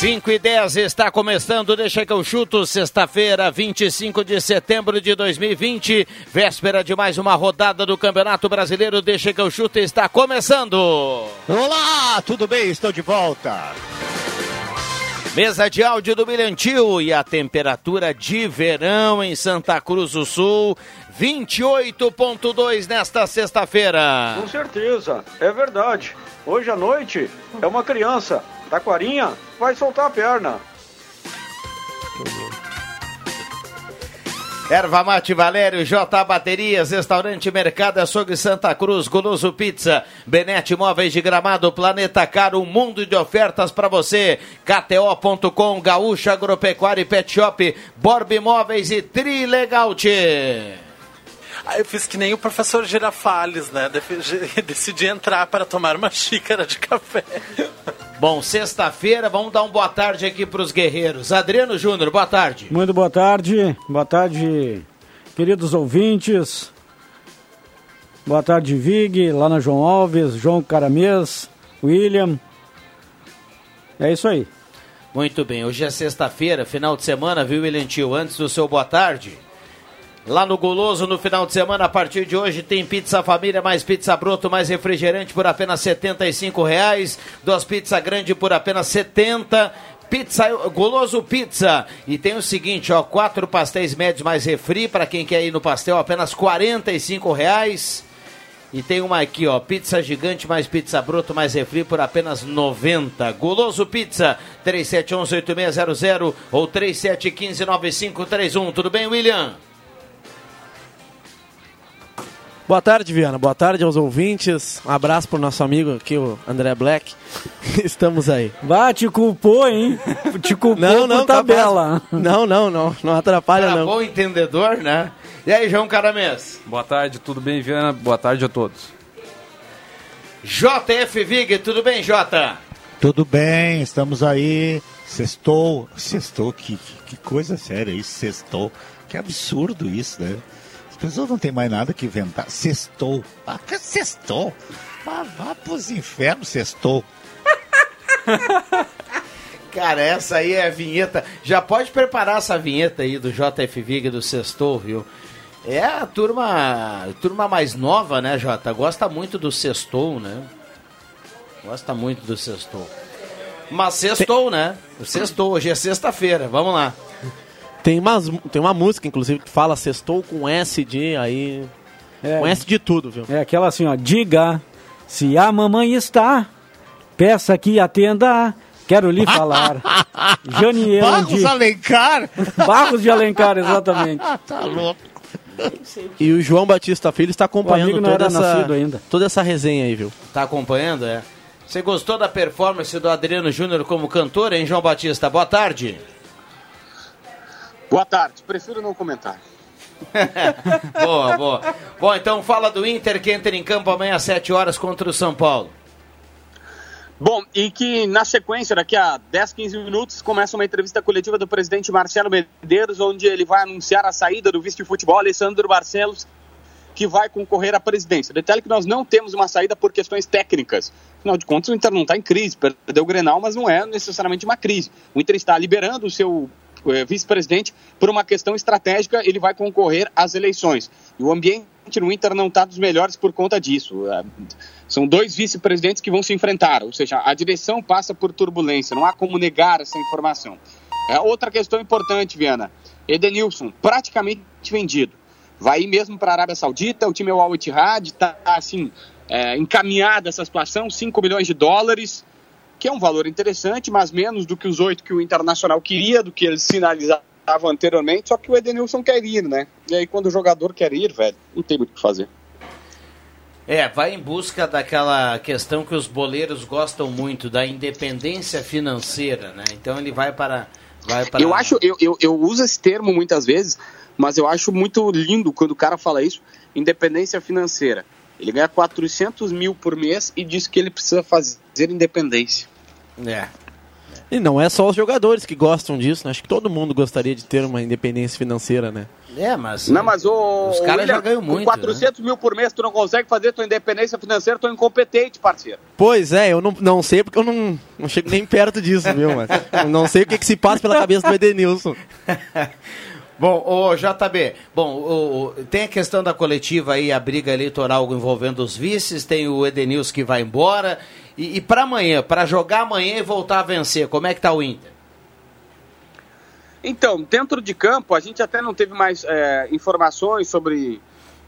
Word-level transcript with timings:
5 0.00 0.30
e 0.30 0.38
10 0.38 0.76
está 0.76 1.10
começando, 1.10 1.76
deixa 1.76 2.06
que 2.06 2.12
eu 2.14 2.24
chuto, 2.24 2.64
sexta-feira, 2.64 3.50
25 3.50 4.24
de 4.24 4.40
setembro 4.40 4.98
de 4.98 5.14
2020, 5.14 6.08
véspera 6.32 6.82
de 6.82 6.96
mais 6.96 7.18
uma 7.18 7.34
rodada 7.34 7.84
do 7.84 7.98
Campeonato 7.98 8.48
Brasileiro, 8.48 9.02
deixa 9.02 9.34
que 9.34 9.40
eu 9.42 9.50
chuto, 9.50 9.78
está 9.78 10.08
começando. 10.08 10.74
Olá, 11.46 12.22
tudo 12.24 12.48
bem? 12.48 12.70
Estou 12.70 12.90
de 12.90 13.02
volta. 13.02 13.74
Mesa 15.36 15.68
de 15.68 15.84
áudio 15.84 16.16
do 16.16 16.26
Milhantil 16.26 17.02
e 17.02 17.12
a 17.12 17.22
temperatura 17.22 18.14
de 18.14 18.48
verão 18.48 19.22
em 19.22 19.36
Santa 19.36 19.78
Cruz 19.82 20.12
do 20.12 20.24
Sul, 20.24 20.78
28.2 21.20 22.88
nesta 22.88 23.26
sexta-feira. 23.26 24.34
Com 24.40 24.48
certeza, 24.48 25.22
é 25.38 25.52
verdade. 25.52 26.16
Hoje 26.46 26.70
à 26.70 26.76
noite 26.76 27.28
é 27.60 27.66
uma 27.66 27.84
criança, 27.84 28.42
Taquarinha, 28.70 29.34
vai 29.60 29.76
soltar 29.76 30.06
a 30.06 30.10
perna. 30.10 30.58
Erva 34.70 35.02
Mate 35.02 35.34
Valério, 35.34 35.84
J 35.84 36.24
Baterias, 36.24 36.92
Restaurante 36.92 37.50
Mercado 37.50 37.98
Açougue 37.98 38.36
Santa 38.36 38.72
Cruz, 38.74 39.08
Goloso 39.08 39.52
Pizza, 39.52 40.04
Benete 40.24 40.76
Móveis 40.76 41.12
de 41.12 41.20
Gramado, 41.20 41.72
Planeta 41.72 42.24
Caro, 42.26 42.62
um 42.62 42.64
mundo 42.64 43.04
de 43.04 43.16
ofertas 43.16 43.72
para 43.72 43.88
você. 43.88 44.38
KTO.com, 44.64 45.80
Gaúcha 45.80 46.32
Agropecuária 46.32 47.02
e 47.02 47.04
Pet 47.04 47.32
Shop, 47.32 47.76
Borb 47.96 48.38
Móveis 48.38 48.92
e 48.92 49.02
Trilegalte. 49.02 50.08
Aí 51.66 51.80
eu 51.80 51.84
fiz 51.84 52.06
que 52.06 52.16
nem 52.16 52.32
o 52.32 52.38
professor 52.38 52.84
Girafales, 52.84 53.70
né? 53.72 53.90
Decidi 54.64 55.06
entrar 55.06 55.48
para 55.48 55.64
tomar 55.64 55.96
uma 55.96 56.10
xícara 56.10 56.64
de 56.64 56.78
café. 56.78 57.24
Bom, 58.20 58.42
sexta-feira, 58.42 59.30
vamos 59.30 59.50
dar 59.50 59.62
uma 59.62 59.72
boa 59.72 59.88
tarde 59.88 60.26
aqui 60.26 60.44
para 60.44 60.60
os 60.60 60.72
guerreiros. 60.72 61.32
Adriano 61.32 61.78
Júnior, 61.78 62.10
boa 62.10 62.26
tarde. 62.26 62.66
Muito 62.70 62.92
boa 62.92 63.08
tarde. 63.08 63.74
Boa 63.88 64.04
tarde, 64.04 64.82
queridos 65.34 65.72
ouvintes. 65.72 66.70
Boa 68.26 68.42
tarde, 68.42 68.74
Vig, 68.74 69.32
lá 69.32 69.48
na 69.48 69.58
João 69.58 69.82
Alves, 69.82 70.34
João 70.34 70.62
Caramês, 70.62 71.48
William. 71.82 72.38
É 73.98 74.12
isso 74.12 74.28
aí. 74.28 74.46
Muito 75.14 75.42
bem, 75.42 75.64
hoje 75.64 75.82
é 75.82 75.90
sexta-feira, 75.90 76.66
final 76.66 76.98
de 76.98 77.04
semana, 77.04 77.42
viu, 77.42 77.62
William 77.62 77.86
Tio? 77.86 78.14
Antes 78.14 78.36
do 78.36 78.50
seu 78.50 78.68
boa 78.68 78.84
tarde. 78.84 79.38
Lá 80.26 80.44
no 80.44 80.58
Goloso, 80.58 81.06
no 81.06 81.18
final 81.18 81.46
de 81.46 81.52
semana, 81.52 81.86
a 81.86 81.88
partir 81.88 82.26
de 82.26 82.36
hoje, 82.36 82.62
tem 82.62 82.84
pizza 82.84 83.22
família, 83.22 83.62
mais 83.62 83.82
pizza 83.82 84.14
broto, 84.16 84.50
mais 84.50 84.68
refrigerante 84.68 85.32
por 85.32 85.46
apenas 85.46 85.84
R$ 85.84 85.96
reais. 86.66 87.18
Duas 87.42 87.64
pizza 87.64 87.98
grande 87.98 88.34
por 88.34 88.52
apenas 88.52 88.86
70 88.88 89.72
Pizza 90.10 90.48
Goloso 90.74 91.22
Pizza. 91.22 91.86
E 92.06 92.18
tem 92.18 92.36
o 92.36 92.42
seguinte, 92.42 92.92
ó, 92.92 93.02
quatro 93.02 93.46
pastéis 93.46 93.94
médios 93.94 94.22
mais 94.22 94.44
refri 94.44 94.88
para 94.88 95.06
quem 95.06 95.24
quer 95.24 95.44
ir 95.44 95.52
no 95.52 95.60
pastel, 95.60 95.96
apenas 95.96 96.32
R$ 96.32 96.38
reais. 97.34 98.04
E 98.72 98.82
tem 98.82 99.00
uma 99.00 99.20
aqui, 99.20 99.46
ó, 99.46 99.58
pizza 99.58 100.02
gigante 100.02 100.46
mais 100.46 100.66
pizza 100.66 101.00
broto 101.00 101.34
mais 101.34 101.54
refri 101.54 101.82
por 101.82 102.00
apenas 102.00 102.42
90. 102.42 103.32
Goloso 103.32 103.86
Pizza, 103.86 104.38
3711-8600 104.64 106.34
ou 106.52 106.68
3715-9531. 106.68 108.72
Tudo 108.72 108.90
bem, 108.90 109.06
William? 109.06 109.54
Boa 112.70 112.80
tarde, 112.80 113.12
Viana. 113.12 113.36
Boa 113.36 113.52
tarde 113.52 113.82
aos 113.82 113.96
ouvintes. 113.96 114.80
Um 114.86 114.92
abraço 114.92 115.26
pro 115.26 115.40
nosso 115.40 115.64
amigo 115.64 115.96
aqui, 115.96 116.16
o 116.16 116.38
André 116.46 116.72
Black. 116.72 117.14
Estamos 117.84 118.30
aí. 118.30 118.52
Bah, 118.62 118.94
te 118.94 119.08
culpou, 119.08 119.66
hein? 119.66 119.98
Te 120.40 120.54
culpou 120.54 120.80
não, 120.80 121.04
não, 121.04 121.16
por 121.16 121.26
tabela. 121.26 122.00
Não, 122.12 122.46
não, 122.46 122.70
não. 122.70 122.96
Não 123.02 123.16
atrapalha, 123.16 123.66
Cara, 123.66 123.80
não. 123.80 123.86
bom 123.86 124.00
entendedor, 124.00 124.76
né? 124.76 125.10
E 125.44 125.52
aí, 125.52 125.68
João 125.68 125.88
Caramês? 125.88 126.60
Boa 126.64 126.84
tarde, 126.84 127.18
tudo 127.18 127.40
bem, 127.40 127.60
Viana? 127.60 127.92
Boa 127.92 128.16
tarde 128.16 128.44
a 128.44 128.48
todos. 128.48 128.92
JF 130.44 131.24
Vig, 131.24 131.58
tudo 131.58 131.82
bem, 131.82 132.04
Jota? 132.04 132.56
Tudo 133.00 133.24
bem, 133.24 133.82
estamos 133.82 134.22
aí. 134.22 134.80
Sextou. 135.08 135.88
Sextou, 135.96 136.52
que, 136.52 136.76
que, 136.76 136.94
que 137.04 137.16
coisa 137.16 137.56
séria 137.56 137.90
isso, 137.90 138.12
sextou. 138.12 138.70
Que 139.08 139.16
absurdo 139.16 139.88
isso, 139.88 140.22
né? 140.22 140.36
Pessoas 141.00 141.30
não 141.30 141.38
tem 141.38 141.50
mais 141.50 141.70
nada 141.70 141.92
que 141.92 142.06
inventar. 142.06 142.50
Sextou. 142.50 143.24
Ah, 143.46 143.58
sextou? 143.78 144.54
Ah, 145.06 145.24
vá 145.36 145.54
pros 145.54 145.90
infernos, 145.90 146.48
sextou. 146.48 147.04
Cara, 149.72 150.00
essa 150.00 150.36
aí 150.36 150.52
é 150.52 150.66
a 150.66 150.70
vinheta. 150.70 151.24
Já 151.42 151.62
pode 151.62 151.90
preparar 151.90 152.38
essa 152.38 152.58
vinheta 152.58 153.02
aí 153.02 153.18
do 153.18 153.32
JF 153.32 153.80
Vig 153.82 154.10
do 154.10 154.20
Sextou, 154.20 154.78
viu? 154.78 155.06
É 155.64 155.82
a 155.82 156.06
turma, 156.06 157.08
turma 157.20 157.46
mais 157.46 157.74
nova, 157.74 158.20
né, 158.20 158.38
Jota? 158.38 158.72
Gosta 158.72 159.08
muito 159.08 159.38
do 159.38 159.52
Sextou, 159.52 160.18
né? 160.18 160.42
Gosta 161.64 161.94
muito 161.94 162.26
do 162.26 162.36
Sextou. 162.36 162.88
Mas 163.70 163.94
Sextou, 163.94 164.50
né? 164.50 164.76
Sextou, 165.04 165.52
hoje 165.52 165.70
é 165.70 165.74
sexta-feira. 165.74 166.48
Vamos 166.48 166.74
lá. 166.74 166.92
Tem, 167.82 167.98
umas, 167.98 168.30
tem 168.50 168.60
uma 168.60 168.74
música, 168.74 169.08
inclusive, 169.08 169.40
que 169.40 169.50
fala 169.50 169.76
sextou 169.76 170.22
com 170.22 170.48
S 170.48 170.84
de 170.84 171.16
aí. 171.16 171.64
É, 172.22 172.38
com 172.38 172.46
S 172.46 172.66
de 172.66 172.78
tudo, 172.78 173.10
viu? 173.10 173.24
É 173.28 173.40
aquela 173.40 173.68
assim, 173.68 173.86
ó. 173.86 173.94
Diga 173.94 174.60
se 175.06 175.36
a 175.36 175.50
mamãe 175.50 175.94
está, 175.94 176.46
peça 177.16 177.56
que 177.56 177.80
atenda. 177.80 178.54
Quero 178.86 179.10
lhe 179.10 179.24
falar. 179.24 179.80
Janiel 180.60 181.10
Barros 181.10 181.38
de... 181.38 181.46
Alencar? 181.46 182.30
Barros 182.66 183.02
de 183.02 183.10
Alencar, 183.10 183.56
exatamente. 183.56 184.20
tá 184.46 184.60
louco. 184.60 185.00
E 186.18 186.32
o 186.32 186.42
João 186.42 186.66
Batista 186.66 187.12
Filho 187.12 187.30
está 187.30 187.44
acompanhando 187.44 188.00
toda 188.02 188.26
essa, 188.26 189.00
toda 189.10 189.26
essa 189.26 189.42
resenha 189.42 189.84
aí, 189.84 189.94
viu? 189.94 190.12
Tá 190.32 190.42
acompanhando, 190.42 191.06
é? 191.06 191.22
Você 191.66 191.82
gostou 191.82 192.18
da 192.18 192.28
performance 192.28 192.98
do 192.98 193.08
Adriano 193.08 193.52
Júnior 193.52 193.84
como 193.84 194.08
cantor, 194.08 194.52
hein, 194.52 194.66
João 194.66 194.82
Batista? 194.82 195.30
Boa 195.30 195.46
tarde. 195.46 196.00
Boa 197.90 198.04
tarde, 198.04 198.44
prefiro 198.46 198.80
não 198.80 198.94
comentar. 198.94 199.40
boa, 200.94 201.36
boa. 201.36 201.74
Bom, 202.00 202.14
então 202.14 202.40
fala 202.40 202.70
do 202.70 202.86
Inter 202.86 203.20
que 203.20 203.32
entra 203.32 203.54
em 203.54 203.64
campo 203.64 203.90
amanhã 203.90 204.14
às 204.14 204.22
7 204.22 204.52
horas 204.52 204.78
contra 204.78 205.10
o 205.10 205.12
São 205.12 205.34
Paulo. 205.34 205.70
Bom, 207.18 207.42
e 207.52 207.68
que 207.70 208.06
na 208.06 208.24
sequência, 208.24 208.76
daqui 208.76 208.94
a 208.94 209.18
10, 209.18 209.52
15 209.52 209.78
minutos, 209.78 210.22
começa 210.22 210.56
uma 210.56 210.64
entrevista 210.64 211.02
coletiva 211.02 211.36
do 211.36 211.48
presidente 211.48 211.90
Marcelo 211.90 212.30
Medeiros, 212.30 213.00
onde 213.00 213.26
ele 213.26 213.44
vai 213.44 213.64
anunciar 213.64 214.06
a 214.06 214.12
saída 214.12 214.52
do 214.52 214.62
vice 214.62 214.76
de 214.76 214.84
futebol 214.84 215.18
Alessandro 215.18 215.66
Barcelos, 215.66 216.26
que 216.94 217.08
vai 217.08 217.28
concorrer 217.28 217.74
à 217.74 217.80
presidência. 217.80 218.32
Detalhe 218.32 218.62
que 218.62 218.68
nós 218.68 218.86
não 218.86 219.04
temos 219.04 219.34
uma 219.34 219.48
saída 219.48 219.74
por 219.74 219.92
questões 219.92 220.24
técnicas. 220.24 220.92
Afinal 221.18 221.36
de 221.36 221.44
contas, 221.44 221.68
o 221.68 221.74
Inter 221.74 221.90
não 221.90 222.02
está 222.02 222.16
em 222.16 222.22
crise, 222.22 222.56
perdeu 222.56 223.02
o 223.02 223.06
Grenal, 223.06 223.40
mas 223.40 223.54
não 223.54 223.68
é 223.68 223.84
necessariamente 223.84 224.44
uma 224.44 224.56
crise. 224.56 224.90
O 225.12 225.20
Inter 225.20 225.36
está 225.36 225.58
liberando 225.58 226.06
o 226.06 226.10
seu 226.10 226.48
vice-presidente 227.06 227.74
por 227.98 228.08
uma 228.08 228.24
questão 228.24 228.54
estratégica, 228.54 229.22
ele 229.24 229.38
vai 229.38 229.54
concorrer 229.54 230.10
às 230.14 230.34
eleições. 230.34 230.90
E 231.18 231.22
o 231.22 231.30
ambiente 231.30 231.66
no 232.00 232.12
Inter 232.12 232.34
não 232.34 232.46
está 232.46 232.64
dos 232.64 232.78
melhores 232.78 233.16
por 233.16 233.32
conta 233.32 233.60
disso. 233.60 234.10
Eh, 234.10 234.24
São 234.88 235.06
dois 235.06 235.34
vice-presidentes 235.34 236.00
que 236.00 236.10
vão 236.10 236.22
se 236.22 236.32
enfrentar, 236.32 236.82
ou 236.82 236.92
seja, 236.92 237.22
a 237.24 237.32
direção 237.34 237.82
passa 237.82 238.14
por 238.14 238.32
turbulência, 238.32 238.94
não 238.94 239.04
há 239.04 239.12
como 239.12 239.38
negar 239.38 239.80
essa 239.80 239.98
informação. 239.98 240.58
É 241.10 241.18
outra 241.18 241.50
questão 241.50 241.80
importante, 241.80 242.38
Viana. 242.38 242.70
Edenilson, 243.08 243.72
praticamente 243.82 244.42
vendido. 244.70 245.12
Vai 245.58 245.82
ir 245.82 245.86
mesmo 245.86 246.18
para 246.18 246.32
a 246.32 246.34
Arábia 246.34 246.54
Saudita, 246.54 247.08
o 247.08 247.12
time 247.12 247.30
é 247.30 247.34
o 247.34 247.40
Al 247.40 247.54
Ittihad, 247.54 248.06
está 248.06 248.36
assim, 248.44 248.90
é, 249.28 249.56
encaminhada 249.56 250.28
essa 250.28 250.44
situação, 250.44 250.88
5 250.88 251.20
milhões 251.20 251.46
de 251.46 251.54
dólares, 251.54 252.24
que 252.80 252.88
é 252.88 252.92
um 252.92 252.98
valor 252.98 253.26
interessante, 253.26 253.90
mas 253.90 254.10
menos 254.10 254.46
do 254.46 254.56
que 254.56 254.66
os 254.66 254.80
8 254.80 255.04
que 255.04 255.12
o 255.12 255.20
Internacional 255.20 255.80
queria, 255.80 256.22
do 256.22 256.32
que 256.32 256.46
eles 256.46 256.62
sinalizavam 256.62 257.70
anteriormente, 257.70 258.30
só 258.30 258.38
que 258.38 258.50
o 258.50 258.56
Edenilson 258.56 259.02
quer 259.02 259.22
ir, 259.22 259.42
né? 259.42 259.66
E 259.88 259.94
aí 259.94 260.06
quando 260.06 260.26
o 260.26 260.30
jogador 260.30 260.72
quer 260.72 260.92
ir, 260.94 261.12
velho, 261.12 261.36
não 261.54 261.62
tem 261.62 261.76
muito 261.76 261.90
o 261.90 261.94
que 261.94 262.00
fazer. 262.00 262.26
É, 263.68 263.88
vai 263.88 264.14
em 264.14 264.18
busca 264.18 264.66
daquela 264.66 265.38
questão 265.38 265.84
que 265.84 265.94
os 265.94 266.08
boleiros 266.08 266.64
gostam 266.64 267.08
muito, 267.10 267.50
da 267.50 267.64
independência 267.64 268.64
financeira, 268.64 269.52
né? 269.52 269.64
Então 269.74 269.98
ele 269.98 270.10
vai 270.10 270.32
para. 270.32 270.66
Vai 271.06 271.26
para... 271.26 271.40
Eu 271.40 271.54
acho, 271.54 271.78
eu, 271.80 271.96
eu, 272.00 272.16
eu 272.20 272.34
uso 272.34 272.64
esse 272.64 272.80
termo 272.80 273.12
muitas 273.12 273.44
vezes, 273.46 273.78
mas 274.16 274.38
eu 274.38 274.48
acho 274.48 274.72
muito 274.72 275.08
lindo 275.10 275.52
quando 275.52 275.72
o 275.72 275.76
cara 275.76 275.98
fala 275.98 276.22
isso, 276.22 276.42
independência 276.74 277.40
financeira. 277.40 278.04
Ele 278.40 278.52
ganha 278.52 278.68
400 278.68 279.52
mil 279.52 279.74
por 279.74 279.94
mês 279.94 280.32
e 280.34 280.42
diz 280.44 280.66
que 280.66 280.80
ele 280.80 280.90
precisa 280.90 281.22
fazer 281.22 281.90
independência. 281.90 282.69
É. 283.26 283.48
E 284.30 284.38
não 284.38 284.60
é 284.60 284.68
só 284.68 284.88
os 284.88 284.94
jogadores 284.94 285.44
que 285.44 285.56
gostam 285.56 285.98
disso, 285.98 286.24
né? 286.24 286.30
Acho 286.30 286.42
que 286.42 286.48
todo 286.48 286.70
mundo 286.70 286.94
gostaria 286.94 287.34
de 287.34 287.44
ter 287.44 287.64
uma 287.64 287.82
independência 287.82 288.38
financeira, 288.38 288.92
né? 288.92 289.06
É, 289.36 289.56
mas. 289.56 289.88
Não, 289.88 290.04
mas 290.04 290.24
o. 290.24 290.68
Os 290.70 290.80
caras 290.80 291.06
já 291.06 291.20
ganham 291.20 291.42
muito. 291.42 291.64
Com 291.64 291.64
400 291.64 292.20
né? 292.20 292.24
mil 292.26 292.36
por 292.36 292.54
mês, 292.54 292.72
tu 292.72 292.80
não 292.80 292.92
consegue 292.92 293.28
fazer 293.28 293.52
tua 293.52 293.64
independência 293.64 294.16
financeira, 294.18 294.58
tu 294.58 294.68
é 294.68 294.70
incompetente, 294.70 295.40
parceiro. 295.40 295.80
Pois 295.96 296.32
é, 296.32 296.52
eu 296.52 296.60
não, 296.60 296.74
não 296.80 297.02
sei 297.02 297.24
porque 297.24 297.38
eu 297.38 297.44
não, 297.44 297.78
não 297.98 298.08
chego 298.08 298.30
nem 298.30 298.46
perto 298.46 298.80
disso, 298.80 299.12
viu, 299.14 299.30
mas. 299.34 299.48
não 299.88 300.06
sei 300.06 300.22
o 300.22 300.26
que, 300.26 300.38
que 300.38 300.46
se 300.46 300.56
passa 300.56 300.80
pela 300.80 300.96
cabeça 300.96 301.26
do 301.28 301.34
Edenilson. 301.34 301.96
Bom, 303.40 303.64
o 303.66 303.96
JB, 303.96 304.52
bom, 304.74 304.96
o, 304.96 305.54
tem 305.70 305.84
a 305.84 305.88
questão 305.88 306.22
da 306.22 306.34
coletiva 306.34 306.92
aí, 306.92 307.10
a 307.10 307.18
briga 307.18 307.50
eleitoral 307.50 308.06
envolvendo 308.12 308.62
os 308.62 308.76
vices, 308.76 309.24
tem 309.24 309.48
o 309.48 309.66
Edenilson 309.66 310.12
que 310.12 310.22
vai 310.22 310.42
embora. 310.42 310.98
E, 311.36 311.56
e 311.56 311.60
para 311.60 311.82
amanhã, 311.82 312.22
para 312.22 312.46
jogar 312.46 312.80
amanhã 312.80 313.18
e 313.18 313.22
voltar 313.22 313.60
a 313.60 313.62
vencer, 313.62 314.08
como 314.08 314.26
é 314.26 314.34
que 314.34 314.40
tá 314.40 314.52
o 314.52 314.62
Inter? 314.62 314.90
Então, 316.82 317.22
dentro 317.22 317.60
de 317.60 317.74
campo, 317.74 318.14
a 318.14 318.20
gente 318.20 318.42
até 318.42 318.62
não 318.62 318.72
teve 318.72 318.94
mais 318.94 319.24
é, 319.24 319.68
informações 319.70 320.48
sobre 320.48 321.00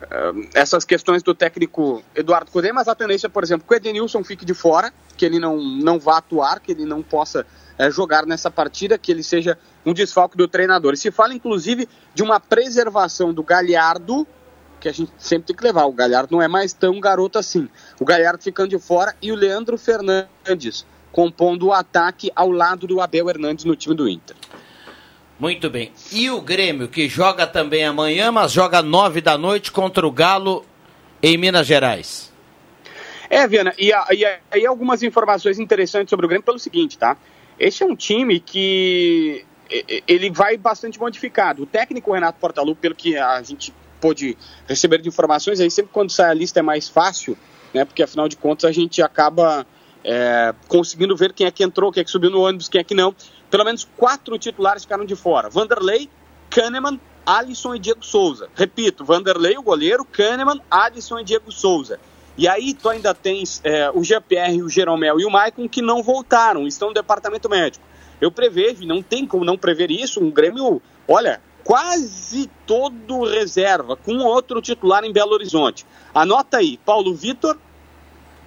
é, 0.02 0.60
essas 0.60 0.84
questões 0.84 1.22
do 1.22 1.34
técnico 1.34 2.02
Eduardo 2.14 2.50
Cudê, 2.50 2.70
mas 2.72 2.86
a 2.86 2.94
tendência, 2.94 3.30
por 3.30 3.42
exemplo, 3.42 3.66
que 3.66 3.74
o 3.74 3.76
Edenilson 3.76 4.22
fique 4.22 4.44
de 4.44 4.52
fora, 4.52 4.92
que 5.16 5.24
ele 5.24 5.38
não, 5.38 5.56
não 5.56 5.98
vá 5.98 6.18
atuar, 6.18 6.60
que 6.60 6.72
ele 6.72 6.84
não 6.84 7.02
possa 7.02 7.46
é, 7.78 7.90
jogar 7.90 8.26
nessa 8.26 8.50
partida, 8.50 8.98
que 8.98 9.10
ele 9.10 9.22
seja 9.22 9.58
um 9.86 9.94
desfalque 9.94 10.36
do 10.36 10.46
treinador. 10.46 10.92
E 10.92 10.98
se 10.98 11.10
fala, 11.10 11.32
inclusive, 11.32 11.88
de 12.14 12.22
uma 12.22 12.38
preservação 12.38 13.32
do 13.32 13.42
Galhardo, 13.42 14.26
que 14.82 14.88
a 14.88 14.92
gente 14.92 15.12
sempre 15.16 15.46
tem 15.46 15.56
que 15.56 15.62
levar. 15.62 15.84
O 15.84 15.92
Galhardo 15.92 16.34
não 16.34 16.42
é 16.42 16.48
mais 16.48 16.72
tão 16.72 16.98
garoto 16.98 17.38
assim. 17.38 17.68
O 18.00 18.04
Galhardo 18.04 18.42
ficando 18.42 18.68
de 18.68 18.78
fora 18.78 19.14
e 19.22 19.30
o 19.30 19.36
Leandro 19.36 19.78
Fernandes 19.78 20.84
compondo 21.12 21.66
o 21.66 21.72
ataque 21.72 22.32
ao 22.34 22.50
lado 22.50 22.86
do 22.86 23.00
Abel 23.00 23.28
Hernandes 23.28 23.64
no 23.64 23.76
time 23.76 23.94
do 23.94 24.08
Inter. 24.08 24.34
Muito 25.38 25.68
bem. 25.70 25.92
E 26.10 26.30
o 26.30 26.40
Grêmio, 26.40 26.88
que 26.88 27.08
joga 27.08 27.46
também 27.46 27.84
amanhã, 27.84 28.32
mas 28.32 28.50
joga 28.50 28.82
nove 28.82 29.20
da 29.20 29.36
noite 29.36 29.70
contra 29.70 30.06
o 30.06 30.10
Galo 30.10 30.64
em 31.22 31.36
Minas 31.36 31.66
Gerais. 31.66 32.32
É, 33.28 33.46
Viana, 33.46 33.74
e 33.78 33.92
aí 34.50 34.66
algumas 34.66 35.02
informações 35.02 35.58
interessantes 35.58 36.10
sobre 36.10 36.26
o 36.26 36.28
Grêmio 36.28 36.44
pelo 36.44 36.58
seguinte, 36.58 36.98
tá? 36.98 37.16
Esse 37.58 37.82
é 37.82 37.86
um 37.86 37.94
time 37.94 38.40
que 38.40 39.44
ele 40.06 40.30
vai 40.30 40.56
bastante 40.56 40.98
modificado. 40.98 41.62
O 41.62 41.66
técnico 41.66 42.12
Renato 42.12 42.38
Portaluppi, 42.38 42.80
pelo 42.80 42.94
que 42.94 43.16
a 43.16 43.42
gente 43.42 43.72
pôde 44.02 44.36
receber 44.68 45.00
de 45.00 45.08
informações, 45.08 45.60
aí 45.60 45.70
sempre 45.70 45.92
quando 45.92 46.10
sai 46.10 46.28
a 46.28 46.34
lista 46.34 46.58
é 46.58 46.62
mais 46.62 46.88
fácil, 46.88 47.38
né? 47.72 47.84
Porque 47.84 48.02
afinal 48.02 48.28
de 48.28 48.36
contas 48.36 48.68
a 48.68 48.72
gente 48.72 49.00
acaba 49.00 49.64
é, 50.04 50.52
conseguindo 50.66 51.16
ver 51.16 51.32
quem 51.32 51.46
é 51.46 51.50
que 51.52 51.62
entrou, 51.62 51.92
quem 51.92 52.00
é 52.00 52.04
que 52.04 52.10
subiu 52.10 52.28
no 52.28 52.40
ônibus, 52.40 52.68
quem 52.68 52.80
é 52.80 52.84
que 52.84 52.94
não. 52.94 53.14
Pelo 53.48 53.64
menos 53.64 53.88
quatro 53.96 54.36
titulares 54.36 54.82
ficaram 54.82 55.04
de 55.04 55.14
fora: 55.14 55.48
Vanderlei, 55.48 56.10
Kahneman, 56.50 57.00
Alisson 57.24 57.76
e 57.76 57.78
Diego 57.78 58.04
Souza. 58.04 58.48
Repito: 58.56 59.04
Vanderlei, 59.04 59.56
o 59.56 59.62
goleiro, 59.62 60.04
Kahneman, 60.04 60.60
Alisson 60.68 61.20
e 61.20 61.24
Diego 61.24 61.52
Souza. 61.52 62.00
E 62.36 62.48
aí 62.48 62.74
tu 62.74 62.88
ainda 62.88 63.14
tens 63.14 63.60
é, 63.62 63.90
o 63.94 64.02
Jean-Pierre, 64.02 64.62
o 64.62 64.68
Jeromel 64.68 65.20
e 65.20 65.24
o 65.24 65.30
Maicon 65.30 65.68
que 65.68 65.82
não 65.82 66.02
voltaram, 66.02 66.66
estão 66.66 66.88
no 66.88 66.94
departamento 66.94 67.48
médico. 67.48 67.84
Eu 68.20 68.30
prevejo, 68.32 68.86
não 68.86 69.02
tem 69.02 69.26
como 69.26 69.44
não 69.44 69.58
prever 69.58 69.90
isso, 69.90 70.22
um 70.22 70.30
Grêmio, 70.30 70.80
olha, 71.06 71.40
quase 71.64 72.50
todo 72.66 73.24
reserva, 73.24 73.96
com 73.96 74.18
outro 74.18 74.60
titular 74.60 75.04
em 75.04 75.12
Belo 75.12 75.32
Horizonte. 75.32 75.86
Anota 76.14 76.58
aí, 76.58 76.78
Paulo 76.78 77.14
Vitor, 77.14 77.58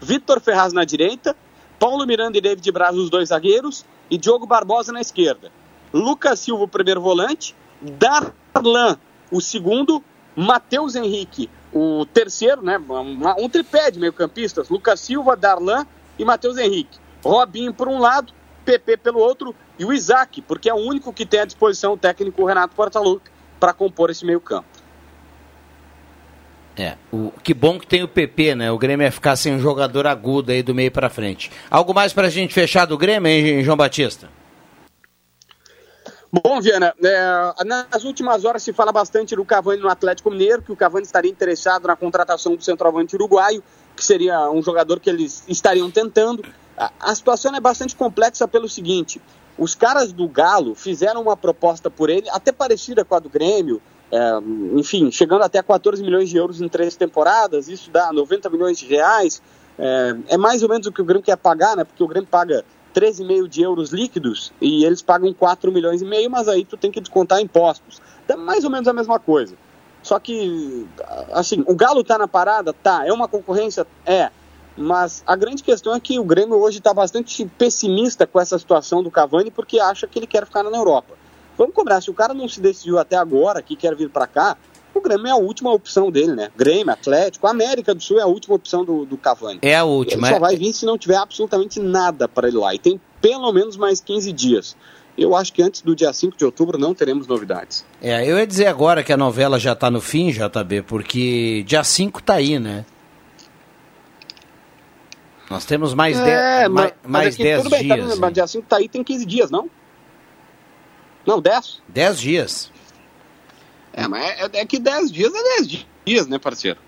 Vitor 0.02 0.40
Ferraz 0.40 0.74
na 0.74 0.84
direita, 0.84 1.36
Paulo 1.80 2.06
Miranda 2.06 2.38
e 2.38 2.42
David 2.42 2.72
Braz, 2.72 2.96
os 2.96 3.10
dois 3.10 3.30
zagueiros, 3.30 3.86
e 4.10 4.18
Diogo 4.18 4.46
Barbosa 4.46 4.92
na 4.92 5.02
esquerda. 5.02 5.52
Lucas 5.94 6.40
Silva, 6.40 6.64
o 6.64 6.68
primeiro 6.68 7.02
volante, 7.02 7.56
Darlan, 7.82 8.98
o 9.32 9.42
segundo, 9.42 10.04
Matheus 10.36 10.96
Henrique, 10.96 11.50
o 11.74 12.06
terceiro, 12.06 12.62
né? 12.62 12.78
Um, 12.78 13.44
um 13.44 13.50
tripé 13.50 13.90
de 13.92 14.00
meio-campistas, 14.00 14.70
Lucas 14.70 15.00
Silva, 15.00 15.36
Darlan 15.36 15.86
e 16.18 16.26
Matheus 16.26 16.58
Henrique. 16.58 17.00
Robinho 17.24 17.74
por 17.74 17.88
um 17.88 18.00
lado, 18.00 18.34
PP 18.64 18.98
pelo 18.98 19.20
outro 19.20 19.56
e 19.78 19.86
o 19.86 19.94
Isaac, 19.94 20.42
porque 20.42 20.70
é 20.70 20.74
o 20.74 20.78
único 20.78 21.12
que 21.14 21.26
tem 21.26 21.42
à 21.42 21.46
disposição 21.46 21.94
o 21.94 21.98
técnico 21.98 22.46
Renato 22.46 22.76
Portaluppi 22.76 23.30
para 23.60 23.74
compor 23.74 24.10
esse 24.10 24.26
meio-campo. 24.26 24.68
É, 26.78 26.98
o, 27.12 27.32
que 27.44 27.54
bom 27.54 27.80
que 27.80 27.88
tem 27.88 28.04
o 28.04 28.08
PP, 28.08 28.56
né? 28.56 28.72
O 28.72 28.78
Grêmio 28.78 29.06
ia 29.06 29.12
ficar 29.12 29.36
sem 29.38 29.54
um 29.56 29.60
jogador 29.60 30.06
agudo 30.06 30.52
aí 30.52 30.62
do 30.62 30.76
meio 30.76 30.92
para 30.92 31.10
frente. 31.10 31.50
Algo 31.72 31.94
mais 31.94 32.12
para 32.12 32.28
a 32.28 32.30
gente 32.30 32.54
fechar 32.54 32.86
do 32.86 32.98
Grêmio, 32.98 33.30
hein, 33.30 33.64
João 33.64 33.78
Batista? 33.78 34.30
Bom, 36.32 36.60
Viana, 36.60 36.94
é, 37.02 37.64
nas 37.64 38.04
últimas 38.04 38.44
horas 38.44 38.62
se 38.62 38.74
fala 38.74 38.92
bastante 38.92 39.38
do 39.38 39.46
Cavani 39.46 39.82
no 39.82 39.88
Atlético 39.88 40.30
Mineiro, 40.30 40.62
que 40.62 40.72
o 40.72 40.76
Cavani 40.76 41.06
estaria 41.06 41.32
interessado 41.32 41.88
na 41.88 41.96
contratação 41.96 42.58
do 42.58 42.62
centroavante 42.62 43.16
uruguaio, 43.16 43.64
que 43.96 44.04
seria 44.04 44.50
um 44.52 44.62
jogador 44.62 45.00
que 45.00 45.10
eles 45.10 45.46
estariam 45.48 45.90
tentando. 45.90 46.44
A, 46.78 46.92
a 47.00 47.16
situação 47.16 47.56
é 47.56 47.62
bastante 47.62 47.96
complexa 47.96 48.46
pelo 48.50 48.68
seguinte: 48.68 49.22
os 49.58 49.74
caras 49.76 50.12
do 50.12 50.28
Galo 50.28 50.76
fizeram 50.76 51.22
uma 51.22 51.38
proposta 51.38 51.90
por 51.90 52.10
ele, 52.10 52.30
até 52.30 52.52
parecida 52.52 53.06
com 53.06 53.16
a 53.16 53.20
do 53.20 53.30
Grêmio, 53.30 53.82
é, 54.12 54.40
enfim, 54.78 55.12
chegando 55.12 55.44
até 55.44 55.62
14 55.62 56.04
milhões 56.04 56.30
de 56.30 56.38
euros 56.38 56.62
em 56.62 56.68
três 56.68 56.96
temporadas, 56.96 57.68
isso 57.68 57.90
dá 57.90 58.12
90 58.12 58.50
milhões 58.50 58.78
de 58.78 58.86
reais. 58.86 59.42
É, 59.78 60.16
é 60.30 60.38
mais 60.38 60.64
ou 60.64 60.70
menos 60.70 60.88
o 60.88 60.92
que 60.92 61.02
o 61.02 61.06
Grêmio 61.06 61.24
quer 61.24 61.38
pagar, 61.38 61.76
né? 61.76 61.84
Porque 61.84 62.04
o 62.04 62.08
Grêmio 62.08 62.30
paga 62.30 62.64
13,5 62.94 63.48
de 63.48 63.62
euros 63.62 63.92
líquidos 63.92 64.54
e 64.62 64.86
eles 64.86 65.02
pagam 65.02 65.34
4 65.34 65.72
milhões 65.72 66.02
e 66.02 66.06
meio, 66.06 66.30
mas 66.30 66.48
aí 66.48 66.64
tu 66.64 66.78
tem 66.78 66.92
que 66.92 67.02
descontar 67.02 67.42
impostos. 67.42 68.02
É 68.28 68.36
mais 68.36 68.64
ou 68.64 68.70
menos 68.70 68.88
a 68.88 68.94
mesma 68.94 69.20
coisa. 69.20 69.56
Só 70.02 70.20
que, 70.20 70.88
assim, 71.34 71.64
o 71.68 71.76
Galo 71.76 72.04
tá 72.04 72.18
na 72.18 72.28
parada? 72.28 72.72
Tá. 72.72 73.06
É 73.06 73.12
uma 73.12 73.28
concorrência? 73.28 73.88
É. 74.06 74.30
Mas 74.78 75.24
a 75.26 75.36
grande 75.36 75.64
questão 75.64 75.96
é 75.96 76.00
que 76.00 76.20
o 76.20 76.24
Grêmio 76.24 76.58
hoje 76.58 76.80
está 76.80 76.94
bastante 76.94 77.46
pessimista 77.58 78.28
com 78.28 78.40
essa 78.40 78.60
situação 78.60 79.02
do 79.02 79.10
Cavani 79.10 79.50
porque 79.50 79.80
acha 79.80 80.06
que 80.08 80.20
ele 80.20 80.28
quer 80.28 80.46
ficar 80.46 80.64
na 80.64 80.78
Europa. 80.78 81.14
Vamos 81.58 81.74
cobrar, 81.74 82.02
se 82.02 82.10
o 82.10 82.14
cara 82.14 82.34
não 82.34 82.50
se 82.50 82.60
decidiu 82.60 83.00
até 83.00 83.16
agora 83.16 83.62
que 83.62 83.76
quer 83.76 83.96
vir 83.96 84.10
para 84.10 84.28
cá, 84.28 84.58
o 84.94 85.02
Grêmio 85.02 85.28
é 85.28 85.32
a 85.32 85.36
última 85.36 85.72
opção 85.72 86.10
dele, 86.10 86.34
né? 86.34 86.50
Grêmio, 86.56 86.92
Atlético, 86.92 87.48
América 87.48 87.94
do 87.94 88.02
Sul 88.02 88.20
é 88.20 88.24
a 88.24 88.28
última 88.28 88.56
opção 88.56 88.84
do, 88.84 89.06
do 89.06 89.18
Cavani. 89.18 89.60
É 89.62 89.76
a 89.76 89.84
última. 89.84 90.28
Ele 90.28 90.34
só 90.34 90.38
é... 90.38 90.40
vai 90.40 90.58
vir 90.58 90.74
se 90.74 90.86
não 90.86 90.98
tiver 90.98 91.18
absolutamente 91.18 91.80
nada 91.80 92.28
para 92.28 92.48
ele 92.48 92.58
lá. 92.58 92.74
E 92.74 92.80
tem 92.80 93.00
pelo 93.22 93.52
menos 93.52 93.78
mais 93.78 94.00
15 94.00 94.32
dias. 94.32 94.76
Eu 95.18 95.36
acho 95.36 95.54
que 95.54 95.62
antes 95.62 95.82
do 95.82 95.96
dia 95.96 96.12
5 96.12 96.38
de 96.38 96.44
outubro 96.44 96.78
não 96.78 96.94
teremos 96.94 97.26
novidades. 97.26 97.86
É, 98.02 98.30
eu 98.30 98.38
ia 98.38 98.46
dizer 98.46 98.68
agora 98.68 99.02
que 99.02 99.14
a 99.14 99.18
novela 99.18 99.58
já 99.58 99.72
está 99.72 99.90
no 99.90 100.02
fim, 100.02 100.30
JB, 100.30 100.82
porque 100.82 101.64
dia 101.66 101.84
5 101.84 102.22
tá 102.22 102.36
aí, 102.36 102.60
né? 102.60 102.86
Nós 105.50 105.66
temos 105.66 105.94
mais 105.94 106.18
10 106.18 106.30
é, 106.30 106.68
mais, 106.68 106.94
mais 107.06 107.36
dez 107.36 107.64
dias. 107.64 107.68
Bem, 107.68 107.88
tá, 107.88 108.16
mas 108.18 108.34
dia 108.34 108.48
5 108.48 108.68
tá 108.68 108.78
aí 108.78 108.90
tem 108.90 109.04
15 109.04 109.26
dias, 109.26 109.52
não? 109.52 109.70
Não, 111.26 111.42
10? 111.42 111.82
10 111.88 112.20
dias. 112.20 112.72
É, 113.94 114.08
mas 114.08 114.24
é, 114.24 114.50
é 114.54 114.66
que 114.66 114.80
10 114.80 115.12
dias 115.12 115.34
é 115.34 115.62
10 115.62 115.86
dias, 116.06 116.28
né, 116.28 116.38
parceiro? 116.38 116.80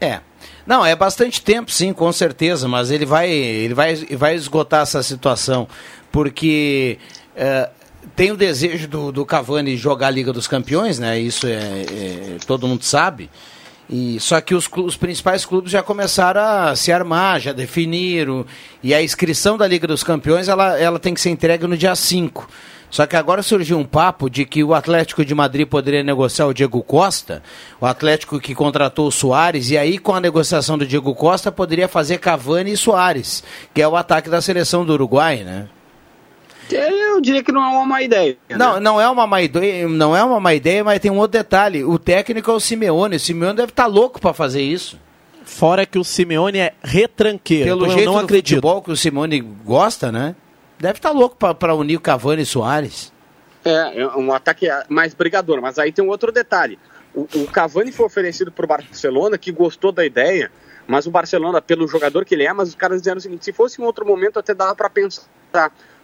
É. 0.00 0.20
Não, 0.66 0.84
é 0.84 0.94
bastante 0.94 1.40
tempo, 1.40 1.70
sim, 1.70 1.92
com 1.92 2.12
certeza, 2.12 2.68
mas 2.68 2.90
ele 2.90 3.06
vai, 3.06 3.30
ele 3.30 3.72
vai, 3.72 3.94
vai 3.94 4.34
esgotar 4.34 4.82
essa 4.82 5.02
situação, 5.02 5.68
porque 6.10 6.98
é, 7.34 7.70
tem 8.14 8.32
o 8.32 8.36
desejo 8.36 8.88
do, 8.88 9.12
do 9.12 9.24
Cavani 9.24 9.76
jogar 9.76 10.08
a 10.08 10.10
Liga 10.10 10.32
dos 10.32 10.46
Campeões, 10.46 10.98
né? 10.98 11.18
Isso 11.18 11.46
é, 11.46 11.52
é 11.52 12.36
todo 12.46 12.66
mundo 12.66 12.82
sabe. 12.82 13.30
E, 13.88 14.18
só 14.18 14.40
que 14.40 14.54
os, 14.54 14.68
os, 14.76 14.96
principais 14.96 15.44
clubes 15.44 15.70
já 15.70 15.82
começaram 15.82 16.40
a 16.40 16.74
se 16.74 16.90
armar, 16.90 17.40
já 17.40 17.52
definiram. 17.52 18.44
E 18.82 18.92
a 18.92 19.02
inscrição 19.02 19.56
da 19.56 19.66
Liga 19.66 19.86
dos 19.86 20.02
Campeões 20.02 20.48
ela, 20.48 20.78
ela 20.78 20.98
tem 20.98 21.14
que 21.14 21.20
ser 21.20 21.30
entregue 21.30 21.66
no 21.66 21.76
dia 21.76 21.94
5. 21.94 22.48
Só 22.90 23.06
que 23.06 23.16
agora 23.16 23.42
surgiu 23.42 23.78
um 23.78 23.84
papo 23.84 24.30
de 24.30 24.44
que 24.44 24.62
o 24.62 24.74
Atlético 24.74 25.24
de 25.24 25.34
Madrid 25.34 25.66
poderia 25.66 26.02
negociar 26.02 26.46
o 26.46 26.54
Diego 26.54 26.82
Costa, 26.82 27.42
o 27.80 27.86
Atlético 27.86 28.40
que 28.40 28.54
contratou 28.54 29.08
o 29.08 29.12
Soares, 29.12 29.70
e 29.70 29.76
aí 29.76 29.98
com 29.98 30.14
a 30.14 30.20
negociação 30.20 30.78
do 30.78 30.86
Diego 30.86 31.14
Costa 31.14 31.50
poderia 31.50 31.88
fazer 31.88 32.18
Cavani 32.18 32.72
e 32.72 32.76
Soares, 32.76 33.42
que 33.74 33.82
é 33.82 33.88
o 33.88 33.96
ataque 33.96 34.30
da 34.30 34.40
seleção 34.40 34.84
do 34.84 34.92
Uruguai, 34.92 35.42
né? 35.44 35.68
Eu 36.70 37.20
diria 37.20 37.42
que 37.42 37.52
não 37.52 37.62
é 37.62 37.68
uma 37.68 37.86
má 37.86 38.02
ideia. 38.02 38.36
Né? 38.48 38.56
Não, 38.56 38.80
não 38.80 39.00
é 39.00 39.08
uma 39.08 39.26
má 39.26 39.40
ideia, 39.40 39.88
não 39.88 40.16
é 40.16 40.22
uma 40.22 40.40
má 40.40 40.54
ideia, 40.54 40.82
mas 40.82 41.00
tem 41.00 41.10
um 41.10 41.18
outro 41.18 41.38
detalhe. 41.38 41.84
O 41.84 41.98
técnico 41.98 42.50
é 42.50 42.54
o 42.54 42.60
Simeone. 42.60 43.16
O 43.16 43.20
Simeone 43.20 43.56
deve 43.56 43.70
estar 43.70 43.84
tá 43.84 43.88
louco 43.88 44.20
para 44.20 44.34
fazer 44.34 44.62
isso. 44.62 44.98
Fora 45.44 45.86
que 45.86 45.98
o 45.98 46.04
Simeone 46.04 46.58
é 46.58 46.74
retranqueiro. 46.82 47.66
Pelo 47.66 47.84
então 47.84 47.94
jeito 47.94 48.08
eu 48.08 48.12
não 48.12 48.20
acredito. 48.20 48.54
futebol 48.56 48.82
que 48.82 48.90
o 48.90 48.96
Simeone 48.96 49.40
gosta, 49.40 50.10
né? 50.10 50.34
Deve 50.78 50.98
estar 50.98 51.10
tá 51.10 51.14
louco 51.14 51.36
para 51.36 51.74
unir 51.74 51.96
o 51.96 52.00
Cavani 52.00 52.42
e 52.42 52.46
Soares. 52.46 53.12
É, 53.64 54.00
é, 54.00 54.06
um 54.16 54.32
ataque 54.32 54.66
mais 54.88 55.14
brigador. 55.14 55.60
Mas 55.62 55.78
aí 55.78 55.92
tem 55.92 56.04
um 56.04 56.08
outro 56.08 56.32
detalhe. 56.32 56.78
O, 57.14 57.26
o 57.34 57.46
Cavani 57.46 57.92
foi 57.92 58.06
oferecido 58.06 58.52
para 58.52 58.64
o 58.64 58.68
Barcelona, 58.68 59.38
que 59.38 59.50
gostou 59.50 59.90
da 59.90 60.04
ideia, 60.04 60.50
mas 60.86 61.06
o 61.06 61.10
Barcelona, 61.10 61.62
pelo 61.62 61.88
jogador 61.88 62.24
que 62.24 62.34
ele 62.34 62.44
é, 62.44 62.52
mas 62.52 62.68
os 62.68 62.74
caras 62.74 63.00
disseram 63.00 63.16
o 63.16 63.20
seguinte, 63.20 63.44
se 63.44 63.52
fosse 63.52 63.80
em 63.80 63.84
outro 63.84 64.04
momento 64.04 64.38
até 64.38 64.54
dava 64.54 64.74
para 64.74 64.90
pensar. 64.90 65.26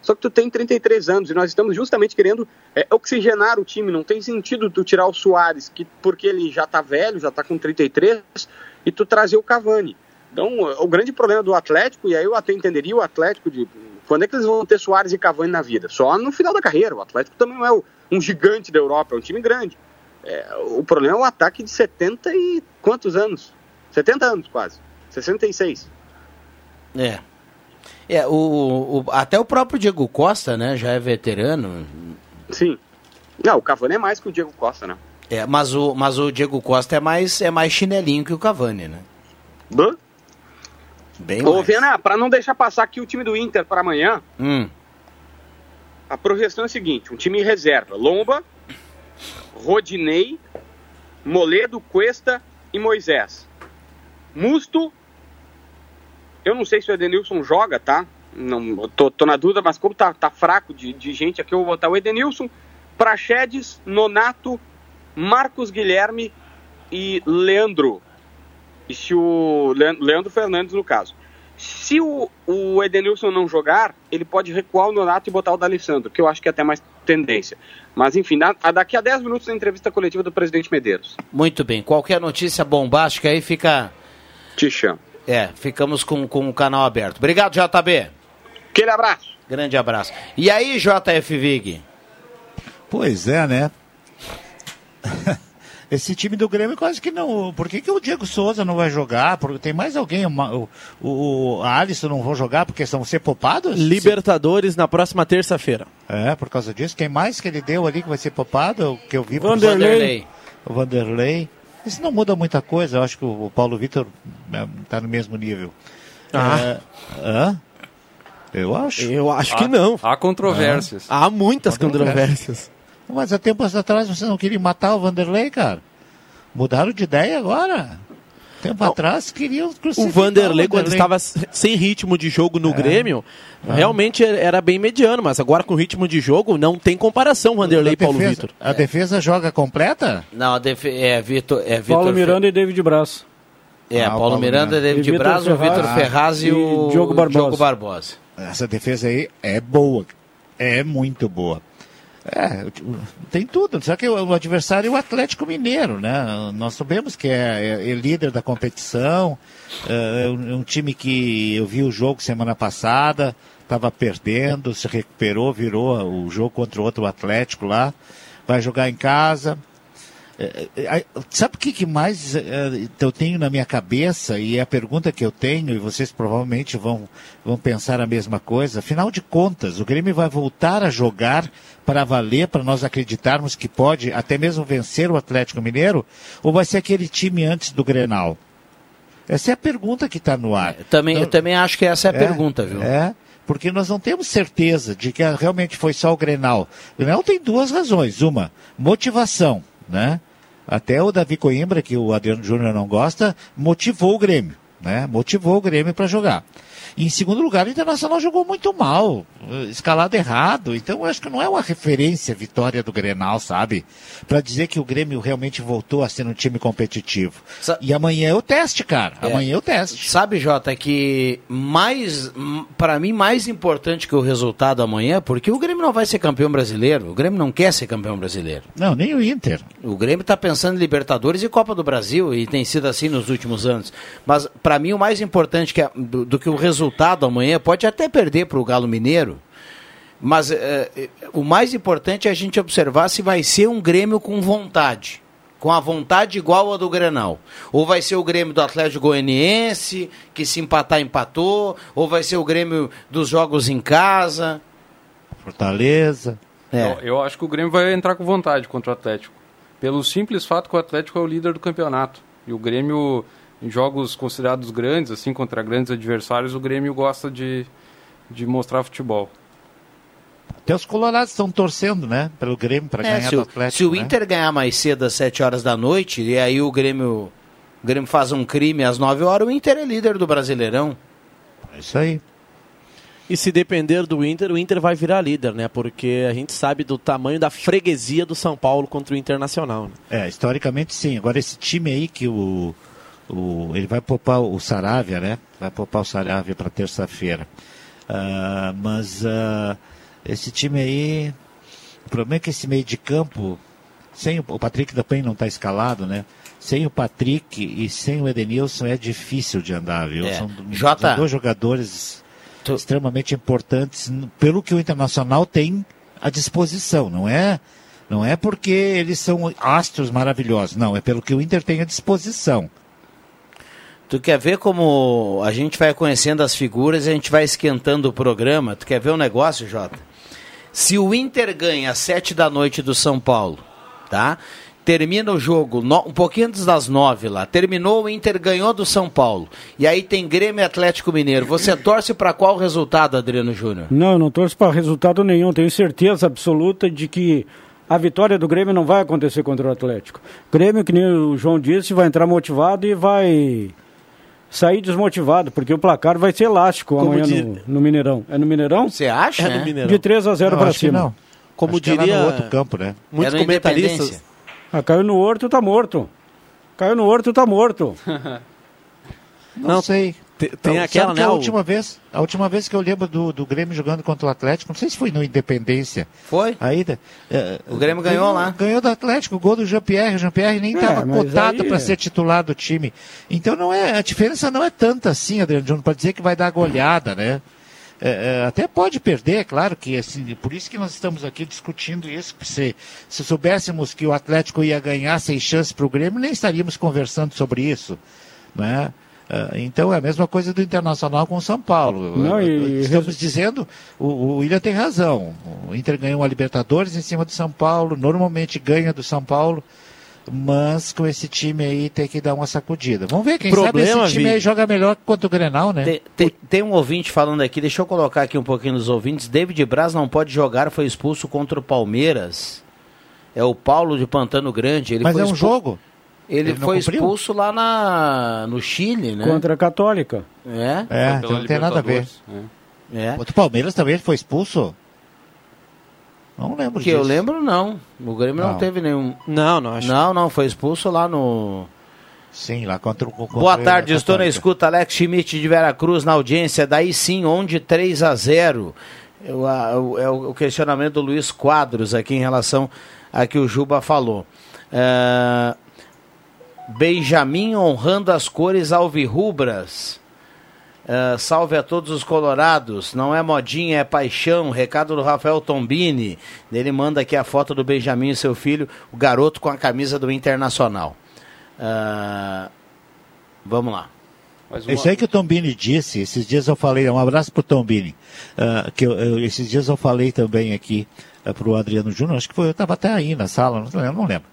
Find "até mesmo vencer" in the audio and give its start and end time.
184.13-185.11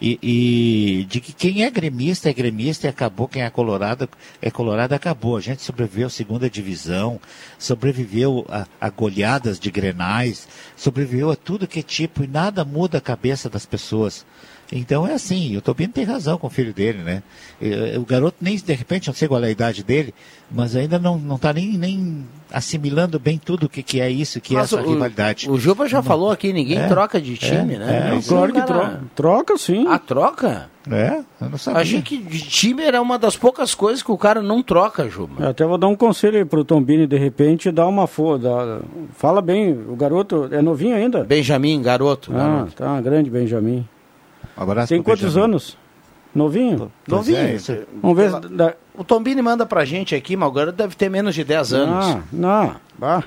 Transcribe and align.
E, 0.00 0.18
e 0.22 1.04
de 1.04 1.20
que 1.20 1.32
quem 1.32 1.62
é 1.62 1.70
gremista 1.70 2.30
é 2.30 2.32
gremista 2.32 2.86
e 2.86 2.90
acabou, 2.90 3.28
quem 3.28 3.42
é 3.42 3.50
colorado 3.50 4.08
é 4.40 4.50
colorado, 4.50 4.94
acabou. 4.94 5.36
A 5.36 5.40
gente 5.40 5.62
sobreviveu 5.62 6.06
à 6.06 6.10
segunda 6.10 6.48
divisão, 6.48 7.20
sobreviveu 7.58 8.46
a, 8.48 8.66
a 8.80 8.88
goleadas 8.88 9.60
de 9.60 9.70
grenais, 9.70 10.48
sobreviveu 10.76 11.30
a 11.30 11.36
tudo 11.36 11.66
que 11.66 11.80
é 11.80 11.82
tipo 11.82 12.24
e 12.24 12.26
nada 12.26 12.64
muda 12.64 12.98
a 12.98 13.02
cabeça 13.02 13.50
das 13.50 13.66
pessoas. 13.66 14.24
Então 14.72 15.04
é 15.06 15.14
assim, 15.14 15.56
o 15.56 15.60
Tobino 15.60 15.92
tem 15.92 16.04
razão 16.04 16.38
com 16.38 16.46
o 16.46 16.50
filho 16.50 16.72
dele, 16.72 16.98
né? 17.02 17.22
Eh, 17.60 17.98
O 17.98 18.04
garoto 18.04 18.36
nem, 18.40 18.56
de 18.56 18.72
repente, 18.72 19.08
não 19.08 19.14
sei 19.14 19.26
qual 19.26 19.42
é 19.42 19.46
a 19.48 19.50
idade 19.50 19.82
dele, 19.82 20.14
mas 20.50 20.76
ainda 20.76 20.96
não, 20.98 21.18
não 21.18 21.36
tá 21.38 21.52
nem, 21.52 21.76
nem 21.76 22.24
assimilando 22.52 23.18
bem 23.18 23.36
tudo 23.36 23.66
o 23.66 23.68
que, 23.68 23.82
que 23.82 24.00
é 24.00 24.08
isso, 24.08 24.40
que 24.40 24.54
é 24.54 24.58
Mas 24.58 24.72
essa 24.72 24.80
o- 24.80 24.88
rivalidade. 24.88 25.50
O 25.50 25.58
Juba 25.58 25.88
já 25.88 26.02
falou 26.02 26.30
aqui, 26.30 26.52
ninguém 26.52 26.78
É, 26.78 26.86
troca 26.86 27.20
de 27.20 27.36
time, 27.36 27.74
é, 27.74 27.78
né? 27.78 28.06
é, 28.10 28.14
Mas 28.14 28.28
Claro 28.28 28.52
que 28.52 28.62
troca. 28.62 29.00
Troca 29.16 29.58
sim. 29.58 29.86
Ah, 29.88 29.98
troca? 29.98 30.70
É, 30.90 31.20
eu 31.40 31.50
não 31.50 31.58
sabia. 31.58 31.80
Achei 31.82 32.00
que 32.02 32.16
de 32.18 32.40
time 32.40 32.82
era 32.84 33.02
uma 33.02 33.18
das 33.18 33.36
poucas 33.36 33.74
coisas 33.74 34.02
que 34.04 34.10
o 34.12 34.16
cara 34.18 34.40
não 34.40 34.62
troca, 34.62 35.08
Juba. 35.10 35.42
Eu 35.42 35.48
até 35.50 35.64
vou 35.66 35.78
dar 35.78 35.88
um 35.88 35.96
conselho 35.96 36.38
aí 36.38 36.44
pro 36.44 36.64
Tombini, 36.64 37.06
de 37.08 37.18
repente, 37.18 37.70
dar 37.72 37.86
uma 37.88 38.06
foda. 38.06 38.80
Fala 39.16 39.42
bem, 39.42 39.72
o 39.72 39.96
garoto 39.96 40.48
é 40.52 40.62
novinho 40.62 40.94
ainda? 40.96 41.24
Benjamin, 41.24 41.82
garoto. 41.82 42.32
Ah, 42.32 42.36
garoto. 42.36 42.72
tá, 42.74 43.00
grande 43.00 43.28
Benjamin. 43.30 43.84
Abraço 44.56 44.88
Tem 44.88 45.02
quantos 45.02 45.24
Benjamin. 45.24 45.44
anos? 45.44 45.78
Novinho? 46.34 46.92
Pois 47.06 47.26
Novinho. 47.28 47.38
é, 47.38 47.54
isso- 47.54 47.76
Vamos 48.02 48.16
ver. 48.16 48.30
Da- 48.50 48.74
O 48.96 49.02
Tombini 49.02 49.40
manda 49.42 49.64
pra 49.64 49.84
gente 49.84 50.14
aqui, 50.14 50.36
mas 50.36 50.48
o 50.48 50.52
garoto 50.52 50.76
deve 50.76 50.94
ter 50.94 51.08
menos 51.08 51.34
de 51.34 51.42
10 51.42 51.72
anos. 51.72 52.06
Ah, 52.06 52.20
não. 52.32 52.74
Bah. 52.98 53.24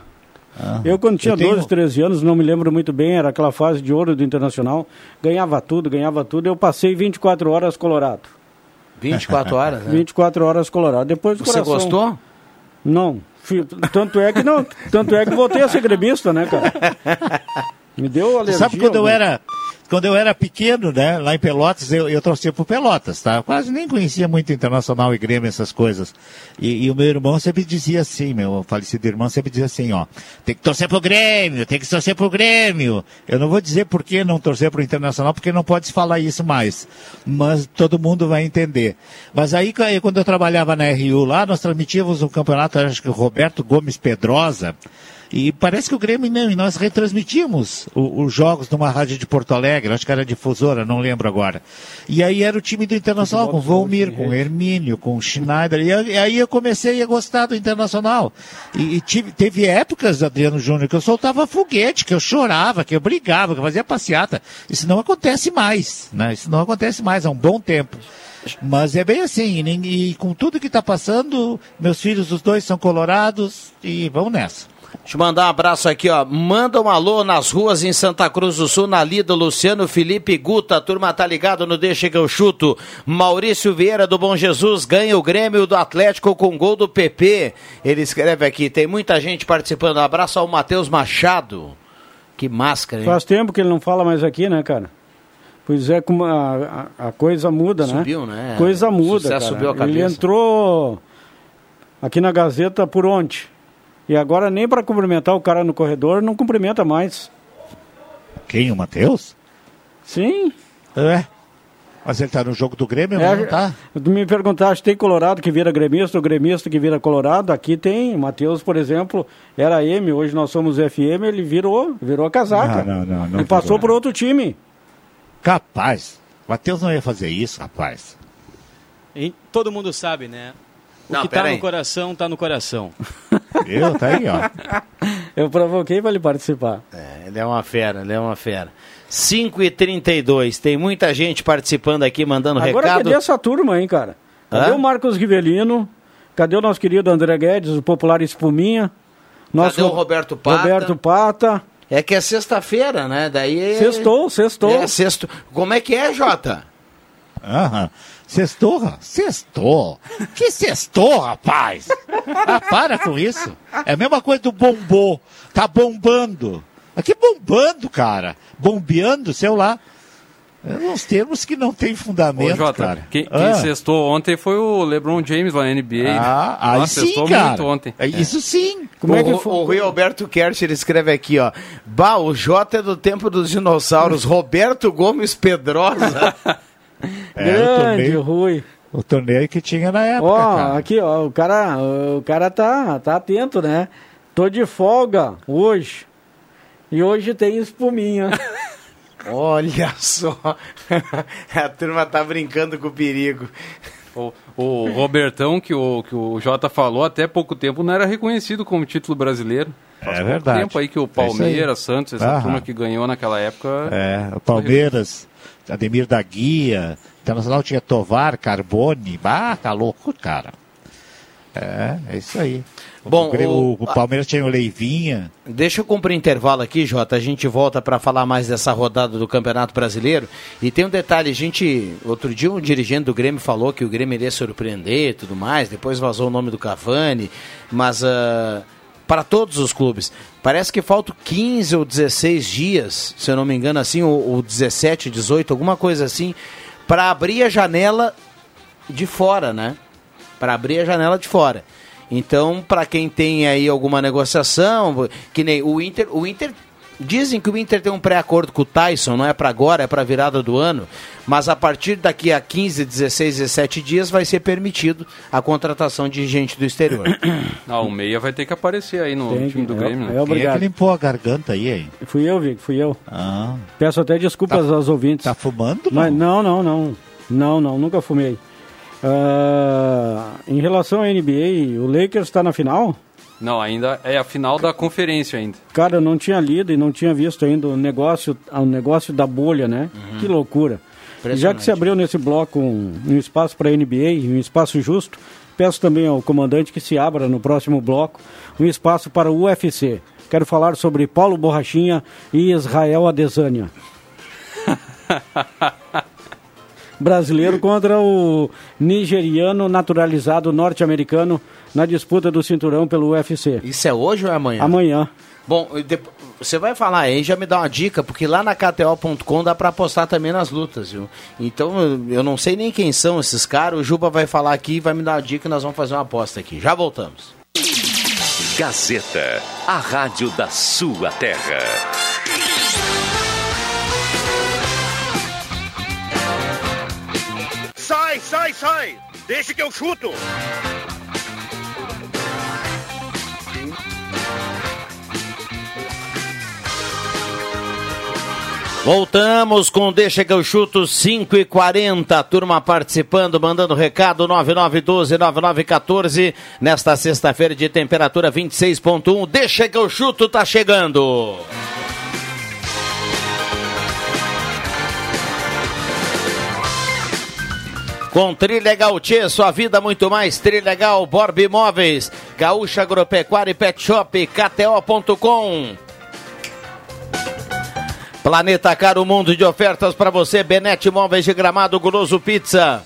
Ah, 0.59 0.81
Eu, 0.85 0.99
quando 0.99 1.17
tinha 1.17 1.33
eu 1.33 1.37
tenho- 1.37 1.55
12, 1.55 1.67
13 1.67 2.01
anos, 2.03 2.21
não 2.21 2.35
me 2.35 2.43
lembro 2.43 2.71
muito 2.71 2.93
bem, 2.93 3.17
era 3.17 3.29
aquela 3.29 3.51
fase 3.51 3.81
de 3.81 3.91
ouro 3.91 4.15
do 4.15 4.23
Internacional. 4.23 4.87
Ganhava 5.21 5.59
tudo, 5.59 5.89
ganhava 5.89 6.23
tudo. 6.23 6.45
Eu 6.47 6.55
passei 6.55 6.93
24 6.95 7.49
horas 7.49 7.75
colorado. 7.75 8.21
24 9.01 9.55
horas, 9.57 9.83
né? 9.83 9.89
24 9.91 10.45
horas 10.45 10.69
colorado. 10.69 11.05
Depois 11.07 11.37
do 11.39 11.43
Você 11.45 11.53
coração. 11.63 11.73
gostou? 11.73 12.19
Não. 12.85 13.19
Tanto 13.91 14.19
é 14.19 14.31
que 14.31 14.43
não. 14.43 14.65
Tanto 14.91 15.15
é 15.15 15.25
que 15.25 15.35
voltei 15.35 15.61
a 15.63 15.67
ser 15.67 15.81
gremista, 15.81 16.31
né, 16.31 16.45
cara? 16.45 16.71
Me 17.97 18.07
deu 18.07 18.35
alergia. 18.39 18.57
Sabe 18.57 18.77
quando 18.77 18.95
eu 18.95 19.01
algum- 19.01 19.09
era 19.13 19.41
quando 19.93 20.05
eu 20.05 20.15
era 20.15 20.33
pequeno, 20.33 20.91
né, 20.91 21.19
lá 21.19 21.35
em 21.35 21.37
Pelotas, 21.37 21.93
eu, 21.93 22.09
eu 22.09 22.19
torcia 22.19 22.51
pro 22.51 22.65
Pelotas, 22.65 23.21
tá? 23.21 23.43
Quase 23.43 23.71
nem 23.71 23.87
conhecia 23.87 24.27
muito 24.27 24.51
Internacional 24.51 25.13
e 25.13 25.19
Grêmio, 25.19 25.47
essas 25.47 25.71
coisas. 25.71 26.15
E, 26.57 26.85
e 26.85 26.89
o 26.89 26.95
meu 26.95 27.05
irmão 27.05 27.39
sempre 27.39 27.63
dizia 27.63 28.01
assim, 28.01 28.33
meu 28.33 28.65
falecido 28.67 29.07
irmão 29.07 29.29
sempre 29.29 29.51
dizia 29.51 29.65
assim, 29.65 29.91
ó, 29.91 30.07
tem 30.43 30.55
que 30.55 30.61
torcer 30.63 30.89
pro 30.89 30.99
Grêmio, 30.99 31.63
tem 31.67 31.79
que 31.79 31.87
torcer 31.87 32.15
pro 32.15 32.27
Grêmio. 32.27 33.05
Eu 33.27 33.37
não 33.37 33.47
vou 33.47 33.61
dizer 33.61 33.85
por 33.85 34.01
que 34.01 34.23
não 34.23 34.39
torcer 34.39 34.71
pro 34.71 34.81
Internacional, 34.81 35.31
porque 35.31 35.51
não 35.51 35.63
pode 35.63 35.93
falar 35.93 36.17
isso 36.17 36.43
mais. 36.43 36.87
Mas 37.23 37.67
todo 37.67 37.99
mundo 37.99 38.27
vai 38.27 38.43
entender. 38.43 38.95
Mas 39.31 39.53
aí, 39.53 39.71
quando 40.01 40.17
eu 40.17 40.25
trabalhava 40.25 40.75
na 40.75 40.85
RU 40.85 41.23
lá, 41.23 41.45
nós 41.45 41.59
transmitíamos 41.59 42.23
um 42.23 42.27
campeonato, 42.27 42.79
acho 42.79 42.99
que 42.99 43.09
o 43.09 43.11
Roberto 43.11 43.63
Gomes 43.63 43.95
Pedrosa, 43.95 44.75
e 45.35 45.51
parece 45.51 45.89
que 45.89 45.95
o 45.95 45.99
Grêmio 45.99 46.29
não, 46.31 46.47
e 46.51 46.55
nós 46.55 46.75
retransmitimos 46.75 47.87
os 47.95 48.31
jogos 48.31 48.69
numa 48.69 48.91
rádio 48.91 49.17
de 49.17 49.25
Porto 49.25 49.55
Alegre, 49.55 49.91
acho 49.91 50.05
que 50.05 50.11
era 50.11 50.23
difusora, 50.23 50.85
não 50.85 50.99
lembro 50.99 51.27
agora. 51.27 51.59
E 52.07 52.21
aí 52.23 52.43
era 52.43 52.55
o 52.55 52.61
time 52.61 52.85
do 52.85 52.93
Internacional, 52.93 53.49
com 53.49 53.59
Volmir, 53.59 54.11
com 54.11 54.27
o 54.27 54.33
Hermínio, 54.33 54.95
com 54.95 55.17
o 55.17 55.21
Schneider. 55.21 55.79
E, 55.81 56.17
aí 56.17 56.37
eu 56.37 56.47
comecei 56.47 57.01
a 57.01 57.05
gostar 57.07 57.47
do 57.47 57.55
Internacional. 57.55 58.31
E, 58.77 58.97
e 58.97 59.01
tive- 59.01 59.31
teve 59.31 59.65
épocas, 59.65 60.21
Adriano 60.21 60.59
Júnior, 60.59 60.87
que 60.87 60.95
eu 60.95 61.01
soltava 61.01 61.47
foguete, 61.47 62.05
que 62.05 62.13
eu 62.13 62.19
chorava, 62.19 62.83
que 62.85 62.95
eu 62.95 62.99
brigava, 62.99 63.55
que 63.55 63.59
eu 63.59 63.63
fazia 63.63 63.83
passeata. 63.83 64.39
Isso 64.69 64.87
não 64.87 64.99
acontece 64.99 65.49
mais, 65.49 66.09
né? 66.13 66.31
Isso 66.33 66.47
não 66.47 66.59
acontece 66.61 67.01
mais 67.01 67.25
há 67.25 67.31
um 67.31 67.35
bom 67.35 67.59
tempo. 67.59 67.97
Mas 68.61 68.95
é 68.95 69.03
bem 69.03 69.21
assim, 69.21 69.63
e, 69.63 70.09
e 70.09 70.13
com 70.15 70.33
tudo 70.33 70.59
que 70.59 70.67
está 70.67 70.81
passando, 70.81 71.59
meus 71.79 71.99
filhos, 71.99 72.31
os 72.31 72.41
dois 72.41 72.63
são 72.63 72.77
colorados, 72.77 73.71
e 73.83 74.09
vamos 74.09 74.31
nessa. 74.33 74.72
Deixa 75.01 75.17
eu 75.17 75.19
mandar 75.19 75.45
um 75.45 75.49
abraço 75.49 75.89
aqui, 75.89 76.09
ó. 76.09 76.23
Manda 76.23 76.79
um 76.81 76.89
alô 76.89 77.23
nas 77.23 77.51
ruas 77.51 77.83
em 77.83 77.91
Santa 77.91 78.29
Cruz 78.29 78.57
do 78.57 78.67
Sul, 78.67 78.85
na 78.87 79.03
Lida, 79.03 79.33
Luciano 79.33 79.87
Felipe 79.87 80.37
Guta. 80.37 80.77
A 80.77 80.81
turma 80.81 81.11
tá 81.13 81.25
ligado 81.25 81.65
no 81.65 81.77
Deixa 81.77 82.09
que 82.09 82.17
eu 82.17 82.27
chuto. 82.27 82.77
Maurício 83.05 83.73
Vieira 83.73 84.05
do 84.05 84.17
Bom 84.17 84.35
Jesus 84.37 84.85
ganha 84.85 85.17
o 85.17 85.23
Grêmio 85.23 85.65
do 85.65 85.75
Atlético 85.75 86.35
com 86.35 86.57
gol 86.57 86.75
do 86.75 86.87
PP. 86.87 87.53
Ele 87.83 88.01
escreve 88.01 88.45
aqui, 88.45 88.69
tem 88.69 88.85
muita 88.87 89.19
gente 89.19 89.45
participando. 89.45 89.97
Abraço 89.97 90.39
ao 90.39 90.47
Matheus 90.47 90.87
Machado. 90.87 91.71
Que 92.37 92.47
máscara, 92.47 93.01
hein? 93.01 93.05
Faz 93.07 93.23
tempo 93.23 93.51
que 93.51 93.61
ele 93.61 93.69
não 93.69 93.79
fala 93.79 94.03
mais 94.05 94.23
aqui, 94.23 94.47
né, 94.49 94.61
cara? 94.63 94.89
Pois 95.65 95.89
é, 95.89 95.97
a, 95.97 96.87
a, 96.99 97.07
a 97.07 97.11
coisa 97.11 97.49
muda, 97.49 97.87
né? 97.87 97.93
Subiu, 97.99 98.25
né? 98.25 98.55
Coisa 98.57 98.91
muda, 98.91 99.21
sucesso 99.21 99.45
cara. 99.45 99.53
subiu 99.53 99.69
a 99.69 99.71
Ele 99.71 99.79
cabeça. 99.99 100.15
entrou 100.15 101.01
aqui 102.01 102.19
na 102.19 102.31
Gazeta 102.31 102.85
por 102.85 103.05
onde? 103.05 103.52
E 104.07 104.17
agora 104.17 104.49
nem 104.49 104.67
para 104.67 104.83
cumprimentar 104.83 105.35
o 105.35 105.41
cara 105.41 105.63
no 105.63 105.73
corredor, 105.73 106.21
não 106.21 106.35
cumprimenta 106.35 106.83
mais. 106.83 107.31
Quem, 108.47 108.71
o 108.71 108.75
Matheus? 108.75 109.35
Sim. 110.03 110.51
É. 110.95 111.25
Mas 112.05 112.19
ele 112.19 112.29
tá 112.29 112.43
no 112.43 112.53
jogo 112.53 112.75
do 112.75 112.85
Grêmio, 112.85 113.19
É, 113.19 113.29
mas 113.29 113.39
não 113.39 113.47
tá? 113.47 113.73
Tu 113.93 114.11
me 114.11 114.25
perguntaste, 114.25 114.83
tem 114.83 114.95
colorado 114.95 115.41
que 115.41 115.49
vira 115.49 115.71
gremista, 115.71 116.17
ou 116.17 116.21
gremista 116.21 116.69
que 116.69 116.77
vira 116.77 116.99
colorado? 116.99 117.51
Aqui 117.53 117.77
tem. 117.77 118.13
O 118.13 118.19
Matheus, 118.19 118.61
por 118.61 118.75
exemplo, 118.75 119.25
era 119.57 119.83
M, 119.85 120.11
hoje 120.11 120.35
nós 120.35 120.51
somos 120.51 120.75
FM, 120.75 121.23
ele 121.23 121.43
virou, 121.43 121.95
virou 122.01 122.25
a 122.25 122.31
casaca. 122.31 122.83
Não, 122.83 122.99
não, 122.99 123.05
não, 123.05 123.27
não 123.27 123.39
Ele 123.39 123.47
passou 123.47 123.79
por 123.79 123.89
outro 123.89 124.11
time. 124.11 124.55
Capaz. 125.41 126.19
Matheus 126.45 126.81
não 126.81 126.91
ia 126.91 127.01
fazer 127.01 127.29
isso, 127.29 127.61
rapaz. 127.61 128.17
E 129.15 129.33
todo 129.51 129.71
mundo 129.71 129.93
sabe, 129.93 130.27
né? 130.27 130.53
O 131.13 131.21
Não, 131.21 131.21
que 131.21 131.27
tá 131.29 131.43
aí. 131.43 131.55
no 131.55 131.59
coração, 131.61 132.15
tá 132.15 132.27
no 132.27 132.35
coração. 132.37 132.91
Eu, 133.67 133.97
tá 133.97 134.07
aí, 134.07 134.25
ó. 134.27 135.07
Eu 135.35 135.49
provoquei 135.49 136.01
para 136.01 136.09
ele 136.09 136.19
participar. 136.19 136.81
É, 136.91 137.27
ele 137.27 137.39
é 137.39 137.45
uma 137.45 137.61
fera, 137.63 138.01
ele 138.01 138.11
é 138.11 138.19
uma 138.19 138.35
fera. 138.35 138.69
5 139.07 139.61
e 139.61 139.69
32 139.69 140.57
tem 140.57 140.75
muita 140.75 141.13
gente 141.13 141.43
participando 141.43 142.01
aqui, 142.03 142.25
mandando 142.25 142.59
Agora 142.59 142.87
recado. 142.87 143.03
cadê 143.03 143.15
essa 143.15 143.37
turma, 143.37 143.79
hein, 143.79 143.87
cara? 143.87 144.17
Cadê 144.49 144.71
Hã? 144.71 144.75
o 144.75 144.79
Marcos 144.79 145.15
Rivelino? 145.15 145.87
Cadê 146.35 146.55
o 146.55 146.61
nosso 146.61 146.79
querido 146.79 147.11
André 147.11 147.37
Guedes, 147.37 147.71
o 147.71 147.81
popular 147.81 148.21
Espuminha? 148.23 148.91
Nosso 149.53 149.75
Cadê 149.75 149.87
o 149.87 149.91
Roberto 149.91 150.35
Pata? 150.35 150.63
Roberto 150.63 150.95
Pata. 150.95 151.61
É 151.89 152.01
que 152.01 152.15
é 152.15 152.21
sexta-feira, 152.21 153.07
né? 153.07 153.29
Daí 153.29 153.59
é... 153.59 153.75
Sextou, 153.77 154.29
sextou. 154.31 154.71
É, 154.71 154.87
sexto. 154.87 155.29
Como 155.53 155.73
é 155.75 155.79
que 155.79 155.93
é, 155.93 156.11
Jota? 156.11 156.63
Aham. 157.43 157.89
Sextou, 158.33 158.79
ra- 158.79 158.97
sextou. 158.99 159.99
Que 160.33 160.49
sextou, 160.49 161.19
rapaz? 161.19 161.87
Ah, 162.47 162.59
para 162.59 162.97
com 162.97 163.17
isso. 163.17 163.55
É 163.85 163.93
a 163.93 163.97
mesma 163.97 164.21
coisa 164.21 164.41
do 164.41 164.51
bombô. 164.51 165.19
Tá 165.53 165.67
bombando. 165.67 166.63
Aqui 166.95 167.13
bombando, 167.13 167.89
cara. 167.89 168.35
Bombeando, 168.57 169.33
sei 169.33 169.49
lá. 169.49 169.77
É 170.65 170.73
uns 170.75 171.03
termos 171.03 171.43
que 171.43 171.57
não 171.57 171.73
tem 171.73 171.91
Ô, 171.91 171.97
fundamento, 171.97 172.55
Jota, 172.55 172.83
cara. 172.85 173.07
quem, 173.11 173.25
quem 173.25 173.31
Ah. 173.47 173.53
sextou 173.55 174.09
ontem 174.09 174.37
foi 174.37 174.57
o 174.57 174.83
LeBron 174.85 175.21
James 175.23 175.53
lá 175.53 175.63
na 175.65 175.71
NBA. 175.71 176.17
Ah, 176.17 176.57
aí 176.71 176.79
Nossa, 176.79 177.01
sim, 177.01 177.25
cara. 177.27 177.47
muito 177.49 177.63
ontem. 177.65 177.93
É, 177.99 178.07
Isso 178.07 178.39
sim. 178.41 178.87
Como 178.97 179.13
o, 179.13 179.15
é 179.17 179.23
que 179.23 179.37
foi? 179.39 179.53
o 179.53 179.63
Rui 179.65 179.79
Alberto 179.79 180.25
Kercher 180.25 180.71
escreve 180.71 181.11
aqui, 181.11 181.37
ó. 181.37 181.51
Bah, 181.85 182.15
o 182.17 182.33
Jota 182.33 182.77
é 182.77 182.81
do 182.81 182.95
tempo 182.95 183.29
dos 183.29 183.49
dinossauros. 183.49 184.23
Roberto 184.23 184.89
Gomes 184.91 185.35
Pedrosa. 185.35 186.33
É, 187.35 187.41
o 187.41 187.45
Grande, 187.45 187.81
torneio, 187.81 188.21
Rui. 188.21 188.63
o 188.91 189.03
torneio 189.03 189.47
que 189.49 189.61
tinha 189.61 189.91
na 189.91 190.03
época, 190.05 190.31
Ó, 190.31 190.55
cara. 190.55 190.77
aqui, 190.77 190.99
ó, 190.99 191.25
o 191.25 191.31
cara, 191.31 191.77
o 192.17 192.21
cara 192.21 192.49
tá, 192.49 192.99
tá 192.99 193.15
atento, 193.15 193.61
né? 193.61 193.87
Tô 194.35 194.49
de 194.49 194.65
folga 194.65 195.35
hoje. 195.47 196.05
E 196.91 197.01
hoje 197.03 197.33
tem 197.33 197.57
espuminha. 197.57 198.29
Olha 199.27 199.93
só. 199.97 200.37
A 201.55 201.69
turma 201.69 202.05
tá 202.05 202.23
brincando 202.23 202.77
com 202.77 202.87
o 202.87 202.91
perigo. 202.91 203.47
O, 204.15 204.31
o 204.55 204.91
Robertão, 204.91 205.59
que 205.59 205.73
o, 205.73 206.03
que 206.03 206.13
o 206.13 206.39
Jota 206.39 206.69
falou, 206.69 207.03
até 207.03 207.25
pouco 207.25 207.55
tempo 207.55 207.81
não 207.81 207.93
era 207.93 208.05
reconhecido 208.05 208.63
como 208.63 208.85
título 208.85 209.15
brasileiro. 209.15 209.73
Faz 210.01 210.11
É 210.17 210.19
pouco 210.19 210.31
verdade. 210.33 210.59
tempo 210.59 210.77
aí 210.77 210.87
que 210.87 210.99
o 210.99 211.05
É. 211.05 211.07
Palmeiras, 211.07 211.79
Santos, 211.79 212.13
essa 212.13 212.27
Aham. 212.29 212.41
turma 212.41 212.61
que 212.61 212.73
ganhou 212.73 213.07
naquela 213.07 213.39
época. 213.39 213.87
É, 213.91 214.29
o 214.35 214.39
Palmeiras, 214.39 215.27
Ademir 215.69 216.05
da 216.05 216.21
Guia, 216.21 216.97
Internacional 217.21 217.63
tinha 217.63 217.79
Tovar, 217.79 218.37
Carbone, 218.37 219.19
ah, 219.23 219.57
tá 219.61 219.71
louco, 219.71 220.13
cara. 220.13 220.53
É, 221.55 221.99
é 222.09 222.17
isso 222.17 222.39
aí. 222.39 222.63
Bom, 223.05 223.29
o, 223.29 223.73
o- 223.79 223.85
Palmeiras 223.93 224.25
tinha 224.25 224.43
o 224.43 224.47
Leivinha. 224.47 225.29
Deixa 225.45 225.81
eu 225.81 225.85
cumprir 225.85 226.15
intervalo 226.15 226.61
aqui, 226.63 226.85
Jota. 226.85 227.15
A 227.15 227.19
gente 227.19 227.47
volta 227.47 227.81
para 227.81 227.99
falar 227.99 228.25
mais 228.25 228.47
dessa 228.47 228.71
rodada 228.71 229.19
do 229.19 229.27
Campeonato 229.27 229.73
Brasileiro. 229.73 230.27
E 230.61 230.71
tem 230.71 230.85
um 230.85 230.89
detalhe, 230.89 231.29
a 231.29 231.33
gente. 231.33 231.93
Outro 232.05 232.33
dia 232.33 232.51
um 232.51 232.59
dirigente 232.59 233.03
do 233.05 233.13
Grêmio 233.13 233.39
falou 233.39 233.71
que 233.71 233.85
o 233.85 233.89
Grêmio 233.89 234.15
iria 234.15 234.31
surpreender 234.31 235.09
e 235.11 235.13
tudo 235.13 235.35
mais. 235.35 235.69
Depois 235.69 235.99
vazou 235.99 236.27
o 236.27 236.31
nome 236.31 236.49
do 236.49 236.57
Cavani. 236.57 237.29
Mas 237.71 238.03
ah, 238.03 238.63
para 239.05 239.23
todos 239.23 239.57
os 239.59 239.71
clubes, 239.73 240.11
parece 240.43 240.71
que 240.71 240.81
faltam 240.81 241.15
15 241.23 241.75
ou 241.77 241.85
16 241.85 242.45
dias, 242.45 243.15
se 243.17 243.31
eu 243.31 243.35
não 243.35 243.45
me 243.45 243.55
engano, 243.55 243.79
assim, 243.79 244.03
ou, 244.03 244.29
ou 244.29 244.41
17, 244.41 245.09
18, 245.09 245.51
alguma 245.51 245.77
coisa 245.77 246.03
assim, 246.03 246.35
para 246.85 247.09
abrir 247.09 247.43
a 247.43 247.49
janela 247.49 248.13
de 248.89 249.07
fora, 249.07 249.53
né? 249.53 249.77
Para 250.39 250.53
abrir 250.53 250.79
a 250.79 250.85
janela 250.85 251.17
de 251.17 251.27
fora. 251.27 251.63
Então, 252.11 252.63
para 252.67 252.85
quem 252.85 253.07
tem 253.07 253.47
aí 253.47 253.67
alguma 253.67 254.01
negociação, 254.01 255.09
que 255.33 255.43
nem 255.43 255.63
o 255.63 255.81
Inter, 255.81 256.07
o 256.11 256.27
Inter 256.27 256.53
dizem 256.99 257.39
que 257.39 257.49
o 257.49 257.57
Inter 257.57 257.81
tem 257.81 257.91
um 257.91 257.99
pré-acordo 257.99 258.51
com 258.51 258.61
o 258.61 258.65
Tyson, 258.65 259.17
não 259.17 259.25
é 259.25 259.33
para 259.33 259.49
agora, 259.49 259.83
é 259.83 259.87
para 259.87 260.03
virada 260.03 260.41
do 260.43 260.57
ano, 260.57 260.87
mas 261.27 261.49
a 261.49 261.55
partir 261.55 261.95
daqui 261.95 262.31
a 262.31 262.39
15, 262.39 262.85
16, 262.85 263.37
17 263.37 263.81
dias 263.81 264.09
vai 264.09 264.23
ser 264.25 264.39
permitido 264.41 265.05
a 265.31 265.41
contratação 265.41 266.07
de 266.07 266.25
gente 266.27 266.57
do 266.57 266.65
exterior. 266.65 267.05
Ah, 267.67 267.79
o 267.81 267.89
Meia 267.89 268.19
vai 268.19 268.31
ter 268.33 268.45
que 268.45 268.53
aparecer 268.53 269.01
aí 269.01 269.15
no 269.15 269.35
Tem 269.35 269.47
time 269.49 269.65
do 269.65 269.73
é- 269.73 269.77
Grêmio. 269.77 270.03
é 270.03 270.05
né? 270.05 270.07
Quem 270.09 270.17
é 270.17 270.21
obrigado. 270.21 270.53
que 270.59 270.65
limpou 270.65 270.91
a 270.91 270.97
garganta 270.97 271.53
aí, 271.53 271.69
hein? 271.69 271.89
Fui 272.05 272.29
eu, 272.29 272.39
Vic, 272.39 272.61
fui 272.61 272.75
eu. 272.75 272.95
Ah, 273.07 273.55
Peço 273.79 273.99
até 274.01 274.17
desculpas 274.19 274.69
aos 274.69 274.89
ouvintes. 274.89 275.23
tá 275.23 275.33
fumando? 275.33 275.81
Mas 275.91 276.11
Não. 276.13 276.43
não, 276.43 276.61
não, 276.63 276.95
não. 277.29 277.61
Não, 277.61 277.77
nunca 277.79 278.01
fumei. 278.01 278.37
Ah, 279.01 280.31
em 280.47 280.59
relação 280.61 281.01
à 281.01 281.07
NBA, 281.07 281.79
o 281.79 281.87
Lakers 281.87 282.27
está 282.27 282.41
na 282.43 282.51
final? 282.53 282.95
Não, 283.39 283.61
ainda 283.61 283.99
é 284.03 284.17
a 284.17 284.23
final 284.23 284.57
da 284.57 284.73
conferência 284.73 285.37
ainda. 285.37 285.57
Cara, 285.73 285.97
eu 285.97 286.01
não 286.01 286.17
tinha 286.17 286.39
lido 286.39 286.71
e 286.71 286.77
não 286.77 286.91
tinha 286.91 287.13
visto 287.13 287.43
ainda 287.43 287.67
o 287.67 287.75
negócio, 287.75 288.37
o 288.51 288.65
negócio 288.65 289.13
da 289.13 289.27
bolha, 289.27 289.67
né? 289.67 289.89
Que 290.19 290.27
loucura. 290.27 290.79
Já 291.33 291.53
que 291.53 291.63
se 291.63 291.71
abriu 291.71 291.95
nesse 291.95 292.17
bloco 292.17 292.59
um, 292.59 292.93
um 293.07 293.17
espaço 293.17 293.55
para 293.55 293.69
a 293.69 293.71
NBA, 293.71 294.25
um 294.25 294.37
espaço 294.37 294.81
justo, 294.81 295.17
peço 295.55 295.79
também 295.79 296.05
ao 296.05 296.21
comandante 296.21 296.73
que 296.73 296.81
se 296.81 296.97
abra 296.97 297.29
no 297.29 297.39
próximo 297.39 297.79
bloco 297.79 298.19
um 298.59 298.65
espaço 298.65 299.09
para 299.09 299.31
o 299.31 299.43
UFC. 299.43 300.01
Quero 300.29 300.45
falar 300.45 300.75
sobre 300.75 301.07
Paulo 301.07 301.37
Borrachinha 301.37 302.03
e 302.33 302.51
Israel 302.51 303.07
Adesanya. 303.07 303.69
Brasileiro 306.99 307.59
contra 307.59 307.99
o 307.99 308.49
nigeriano 308.79 309.69
naturalizado 309.69 310.51
norte-americano 310.51 311.39
na 311.73 311.85
disputa 311.85 312.29
do 312.31 312.41
cinturão 312.43 312.87
pelo 312.87 313.09
UFC. 313.09 313.59
Isso 313.63 313.87
é 313.87 313.93
hoje 313.93 314.25
ou 314.25 314.31
é 314.31 314.35
amanhã? 314.35 314.63
Amanhã. 314.63 315.09
Bom, 315.47 315.69
e 315.75 315.83
Você 316.39 316.57
vai 316.57 316.75
falar 316.75 316.99
aí, 317.01 317.23
já 317.23 317.35
me 317.37 317.45
dá 317.45 317.59
uma 317.59 317.69
dica, 317.69 318.03
porque 318.03 318.27
lá 318.27 318.43
na 318.43 318.53
KTO.com 318.55 319.43
dá 319.43 319.55
pra 319.55 319.69
apostar 319.69 320.07
também 320.07 320.31
nas 320.33 320.49
lutas, 320.49 320.91
viu? 320.91 321.09
Então 321.39 321.79
eu- 321.79 322.05
eu 322.15 322.23
não 322.23 322.35
sei 322.37 322.55
nem 322.57 322.69
quem 322.71 322.91
são 322.91 323.17
esses 323.19 323.45
caras, 323.45 323.79
o 323.79 323.83
Juba 323.83 324.09
vai 324.09 324.27
falar 324.27 324.51
aqui, 324.53 324.79
vai 324.81 324.93
me 324.93 325.03
dar 325.03 325.13
uma 325.13 325.21
dica 325.21 325.47
e 325.47 325.49
nós 325.49 325.63
vamos 325.63 325.77
fazer 325.77 325.93
uma 325.93 326.01
aposta 326.01 326.39
aqui. 326.41 326.59
Já 326.59 326.75
voltamos. 326.75 327.33
Gazeta, 328.57 329.41
a 329.67 329.77
rádio 329.77 330.29
da 330.31 330.49
sua 330.49 331.09
terra. 331.11 331.59
Sai, 337.75 338.19
sai, 338.19 338.53
sai! 338.53 338.97
Deixa 339.27 339.53
que 339.53 339.61
eu 339.61 339.71
chuto! 339.71 340.11
Voltamos 348.83 349.69
com 349.69 349.93
Deixa 349.93 350.25
que 350.25 350.33
eu 350.33 350.43
chuto 350.43 350.85
5 350.85 351.37
e 351.37 351.45
40 351.45 352.21
turma 352.23 352.59
participando, 352.59 353.39
mandando 353.39 353.73
recado 353.73 354.27
9912-9914, 354.27 356.33
nesta 356.59 356.97
sexta-feira 356.97 357.55
de 357.55 357.69
temperatura 357.69 358.29
26.1, 358.29 359.25
Deixa 359.25 359.69
que 359.69 359.77
eu 359.77 359.89
chuto 359.89 360.27
tá 360.27 360.43
chegando. 360.43 361.37
Com 368.11 368.35
Trilegal 368.35 368.99
Tchê, 368.99 369.29
sua 369.29 369.51
vida 369.51 369.79
muito 369.79 370.09
mais. 370.09 370.39
Trilegal, 370.39 371.05
Borb 371.05 371.39
Imóveis, 371.39 372.11
Gaúcha 372.37 372.81
Agropecuária 372.81 373.51
e 373.51 373.53
Pet 373.53 373.81
Shop, 373.81 374.27
KTO.com. 374.27 375.92
Planeta 378.37 378.75
Caro 378.75 379.05
Mundo 379.05 379.37
de 379.37 379.43
ofertas 379.45 379.93
para 379.93 380.09
você. 380.09 380.41
Benete 380.41 380.89
Móveis 380.89 381.23
de 381.23 381.31
Gramado, 381.35 381.79
Guloso 381.79 382.19
Pizza. 382.19 382.83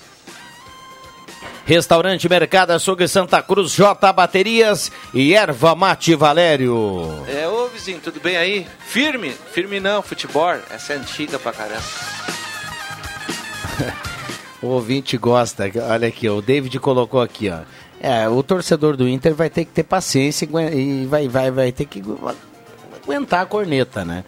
Restaurante 1.64 2.28
Mercado 2.28 2.72
Açougue 2.72 3.08
Santa 3.08 3.40
Cruz, 3.40 3.72
J 3.72 4.12
Baterias 4.12 4.92
e 5.14 5.32
Erva 5.32 5.74
Mate 5.74 6.14
Valério. 6.14 7.24
É, 7.26 7.48
ô 7.48 7.66
vizinho, 7.68 7.98
tudo 7.98 8.20
bem 8.20 8.36
aí? 8.36 8.66
Firme? 8.80 9.34
Firme 9.50 9.80
não, 9.80 10.02
futebol. 10.02 10.54
Essa 10.70 10.92
é 10.92 10.96
antiga 10.96 11.38
pra 11.38 11.50
caramba. 11.52 11.80
O 14.60 14.66
ouvinte 14.66 15.16
gosta. 15.16 15.64
Olha 15.88 16.08
aqui, 16.08 16.28
ó, 16.28 16.34
o 16.34 16.42
David 16.42 16.78
colocou 16.78 17.22
aqui, 17.22 17.48
ó. 17.48 17.60
É, 17.98 18.28
o 18.28 18.42
torcedor 18.42 18.98
do 18.98 19.08
Inter 19.08 19.32
vai 19.34 19.48
ter 19.48 19.64
que 19.64 19.70
ter 19.70 19.84
paciência 19.84 20.46
e 20.74 21.06
vai, 21.06 21.26
vai, 21.26 21.50
vai 21.50 21.72
ter 21.72 21.86
que 21.86 22.00
agu- 22.00 22.20
aguentar 23.02 23.44
a 23.44 23.46
corneta, 23.46 24.04
né? 24.04 24.24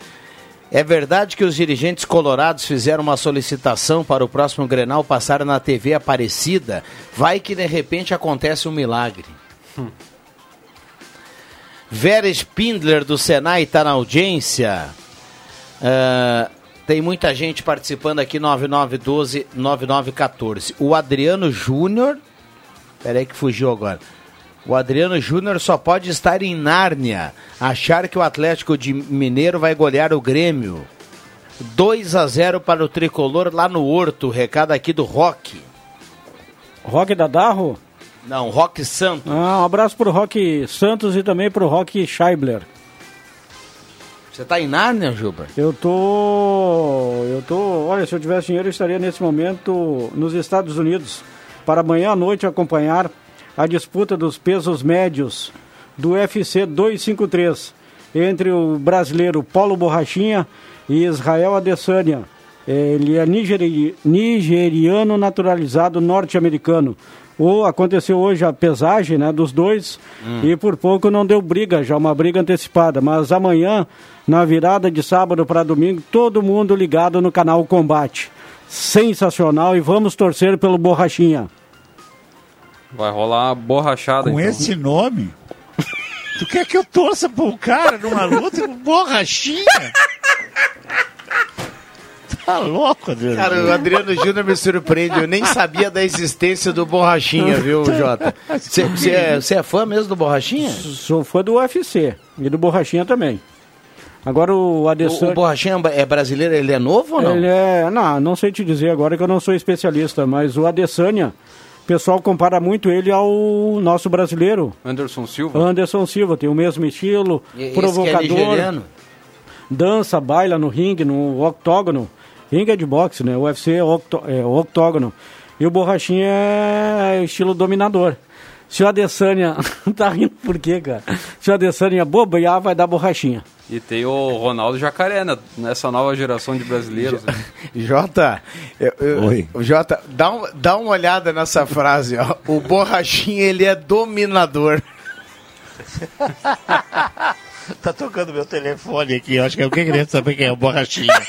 É 0.73 0.85
verdade 0.85 1.37
que 1.37 1.45
os 1.45 1.57
dirigentes 1.57 2.05
colorados 2.05 2.65
fizeram 2.65 3.03
uma 3.03 3.17
solicitação 3.17 4.05
para 4.05 4.25
o 4.25 4.29
próximo 4.29 4.69
Grenal 4.69 5.03
passar 5.03 5.45
na 5.45 5.59
TV 5.59 5.95
Aparecida? 5.95 6.85
Vai 7.17 7.41
que 7.41 7.57
de 7.57 7.67
repente 7.67 8.15
acontece 8.15 8.69
um 8.69 8.73
milagre. 8.73 9.25
Vera 11.91 12.29
Spindler 12.29 13.05
do 13.05 13.19
Senai 13.19 13.65
está 13.65 13.83
na 13.83 13.91
audiência. 13.91 14.91
Ah, 15.83 16.49
tem 16.87 17.03
muita 17.03 17.35
gente 17.35 17.65
participando 17.65 18.21
aqui, 18.21 18.39
9912-9914. 18.39 20.77
O 20.79 20.95
Adriano 20.95 21.51
Júnior. 21.51 22.17
Peraí 23.03 23.27
que 23.27 23.35
fugiu 23.35 23.73
agora. 23.73 23.99
O 24.67 24.75
Adriano 24.75 25.19
Júnior 25.21 25.59
só 25.59 25.79
pode 25.79 26.11
estar 26.11 26.43
em 26.43 26.55
Nárnia. 26.55 27.33
Achar 27.59 28.09
que 28.09 28.19
o 28.19 28.23
Atlético 28.23 28.77
de 28.77 28.93
Mineiro 28.93 29.59
vai 29.59 29.75
golear 29.75 30.13
o 30.13 30.21
Grêmio. 30.21 30.85
2 31.61 32.15
a 32.15 32.27
0 32.27 32.61
para 32.61 32.85
o 32.85 32.89
tricolor 32.89 33.51
lá 33.55 33.69
no 33.69 33.85
Horto. 33.85 34.29
Recado 34.29 34.73
aqui 34.73 34.93
do 34.93 35.05
Rock. 35.05 35.61
Rock 36.85 37.15
da 37.15 37.27
Darro? 37.27 37.79
Não, 38.27 38.51
Rock 38.51 38.85
Santos. 38.85 39.31
Ah, 39.31 39.61
um 39.61 39.65
abraço 39.65 39.97
pro 39.97 40.11
Rock 40.11 40.67
Santos 40.69 41.17
e 41.17 41.23
também 41.23 41.51
pro 41.51 41.67
Rock 41.67 42.07
Scheibler. 42.07 42.63
Você 44.33 44.45
tá 44.45 44.61
em 44.61 44.69
Nárnia, 44.69 45.13
Juba? 45.13 45.47
Eu 45.57 45.73
tô. 45.73 47.25
Eu 47.29 47.43
tô. 47.47 47.87
Olha, 47.87 48.07
se 48.07 48.15
eu 48.15 48.21
tivesse 48.21 48.49
dinheiro, 48.49 48.69
eu 48.69 48.71
estaria 48.71 48.99
nesse 48.99 49.23
momento 49.23 50.11
nos 50.15 50.33
Estados 50.33 50.79
Unidos 50.79 51.23
para 51.67 51.81
amanhã 51.81 52.13
à 52.13 52.17
noite 52.17 52.47
acompanhar 52.47 53.11
a 53.63 53.67
disputa 53.67 54.17
dos 54.17 54.39
pesos 54.39 54.83
médios 54.83 55.53
do 55.97 56.11
UFC 56.13 56.65
253 56.67 57.75
entre 58.15 58.51
o 58.51 58.79
brasileiro 58.79 59.43
Paulo 59.43 59.77
Borrachinha 59.77 60.47
e 60.89 61.05
Israel 61.05 61.55
Adesanya. 61.55 62.23
Ele 62.67 63.17
é 63.17 63.27
nigeri- 63.27 63.95
nigeriano 64.05 65.17
naturalizado 65.19 66.01
norte-americano. 66.01 66.97
Ou 67.39 67.65
aconteceu 67.65 68.19
hoje 68.19 68.45
a 68.45 68.53
pesagem 68.53 69.17
né, 69.17 69.33
dos 69.33 69.51
dois 69.53 69.99
Hum. 70.27 70.41
e 70.45 70.57
por 70.57 70.77
pouco 70.77 71.11
não 71.11 71.25
deu 71.25 71.41
briga, 71.41 71.83
já 71.83 71.97
uma 71.97 72.15
briga 72.15 72.41
antecipada. 72.41 73.01
Mas 73.01 73.33
amanhã, 73.33 73.87
na 74.29 74.45
virada 74.45 74.91
de 74.91 75.03
sábado 75.03 75.47
para 75.47 75.63
domingo, 75.63 76.03
todo 76.13 76.43
mundo 76.43 76.77
ligado 76.77 77.21
no 77.21 77.33
canal 77.33 77.65
Combate. 77.65 78.31
Sensacional 78.69 79.77
e 79.77 79.81
vamos 79.81 80.15
torcer 80.15 80.57
pelo 80.59 80.77
Borrachinha. 80.79 81.49
Vai 82.93 83.11
rolar 83.11 83.49
uma 83.49 83.55
borrachada. 83.55 84.31
Com 84.31 84.39
então. 84.39 84.51
esse 84.51 84.75
nome? 84.75 85.33
Tu 86.39 86.47
quer 86.47 86.67
que 86.67 86.77
eu 86.77 86.85
torça 86.85 87.29
pra 87.29 87.45
um 87.45 87.57
cara 87.57 87.99
numa 87.99 88.25
luta 88.25 88.67
com 88.67 88.75
borrachinha? 88.77 89.65
Tá 92.51 92.59
louco, 92.59 93.13
Adriano? 93.13 93.37
Cara, 93.37 93.65
o 93.65 93.73
Adriano 93.73 94.13
Júnior 94.13 94.45
me 94.45 94.57
surpreende. 94.57 95.21
Eu 95.21 95.29
nem 95.29 95.45
sabia 95.45 95.89
da 95.89 96.03
existência 96.03 96.73
do 96.73 96.85
Borrachinha, 96.85 97.57
viu, 97.61 97.85
Jota? 97.85 98.35
Você 98.59 99.11
é, 99.11 99.41
cê 99.41 99.55
é 99.55 99.63
fã 99.63 99.87
mesmo 99.87 100.09
do 100.09 100.17
Borrachinha? 100.17 100.71
Sou 100.71 101.23
fã 101.23 101.45
do 101.45 101.55
UFC 101.55 102.17
e 102.39 102.51
do 102.51 102.59
Borrachinha 102.59 103.05
também. 103.05 103.41
Agora 104.27 104.53
o 104.53 104.83
O, 104.83 104.89
Adesanya... 104.89 105.31
o 105.31 105.35
Borrachinha 105.35 105.81
é 105.93 106.05
brasileiro, 106.05 106.55
ele 106.55 106.73
é 106.73 106.79
novo 106.79 107.17
ou 107.17 107.23
não? 107.23 107.37
Ele 107.37 107.47
é, 107.47 107.89
não, 107.89 108.19
não 108.19 108.35
sei 108.35 108.51
te 108.51 108.65
dizer 108.65 108.91
agora 108.91 109.17
que 109.17 109.23
eu 109.23 109.29
não 109.29 109.39
sou 109.39 109.55
especialista, 109.55 110.27
mas 110.27 110.57
o 110.57 110.67
Adesanya, 110.67 111.29
o 111.29 111.33
pessoal 111.91 112.23
compara 112.23 112.61
muito 112.61 112.89
ele 112.89 113.11
ao 113.11 113.29
nosso 113.83 114.09
brasileiro, 114.09 114.73
Anderson 114.85 115.27
Silva. 115.27 115.59
Anderson 115.59 116.07
Silva, 116.07 116.37
tem 116.37 116.49
o 116.49 116.55
mesmo 116.55 116.85
estilo, 116.87 117.43
E- 117.57 117.63
esse 117.65 117.73
que 117.73 117.79
é 117.79 117.83
provocador, 117.83 118.21
nigeriano? 118.39 118.85
dança, 119.69 120.21
baila 120.21 120.57
no 120.57 120.69
ringue, 120.69 121.05
no 121.05 121.45
octógono. 121.45 122.09
Ringue 122.53 122.71
é 122.71 122.77
de 122.77 122.87
boxe, 122.87 123.25
né? 123.25 123.37
O 123.37 123.41
UFC 123.43 123.73
é, 123.73 123.83
octo, 123.83 124.23
é 124.29 124.45
octógono. 124.45 125.13
E 125.59 125.67
o 125.67 125.71
Borrachinha 125.71 126.27
é 126.29 127.23
estilo 127.25 127.55
dominador. 127.55 128.15
Se 128.71 128.85
o 128.85 128.89
Adesanya... 128.89 129.57
tá 129.97 130.09
rindo 130.09 130.31
por 130.31 130.57
quê, 130.59 130.81
cara? 130.81 131.03
Se 131.41 131.51
o 131.51 131.55
Adesanya 131.55 132.05
bobear, 132.05 132.61
vai 132.61 132.73
dar 132.75 132.87
borrachinha. 132.87 133.43
E 133.69 133.79
tem 133.81 134.05
o 134.05 134.37
Ronaldo 134.37 134.79
Jacaré, 134.79 135.25
né? 135.25 135.37
nessa 135.59 135.91
nova 135.91 136.15
geração 136.17 136.57
de 136.57 136.63
brasileiros. 136.65 137.23
né? 137.25 137.35
Jota, 137.75 138.41
eu- 138.81 138.95
eu- 139.01 139.63
Jota, 139.63 140.01
dá, 140.09 140.31
um- 140.31 140.47
dá 140.55 140.77
uma 140.77 140.91
olhada 140.91 141.33
nessa 141.33 141.67
frase, 141.67 142.17
ó. 142.17 142.37
O 142.47 142.61
Borrachinha, 142.61 143.43
ele 143.43 143.65
é 143.65 143.75
dominador. 143.75 144.81
Tá 147.83 147.93
tocando 147.93 148.33
meu 148.33 148.45
telefone 148.45 149.15
aqui, 149.15 149.37
eu 149.37 149.45
acho 149.45 149.57
que 149.57 149.63
alguém 149.63 149.87
querendo 149.87 150.09
saber 150.09 150.35
quem 150.35 150.47
é 150.47 150.53
o 150.53 150.57
Borrachinha. 150.57 151.13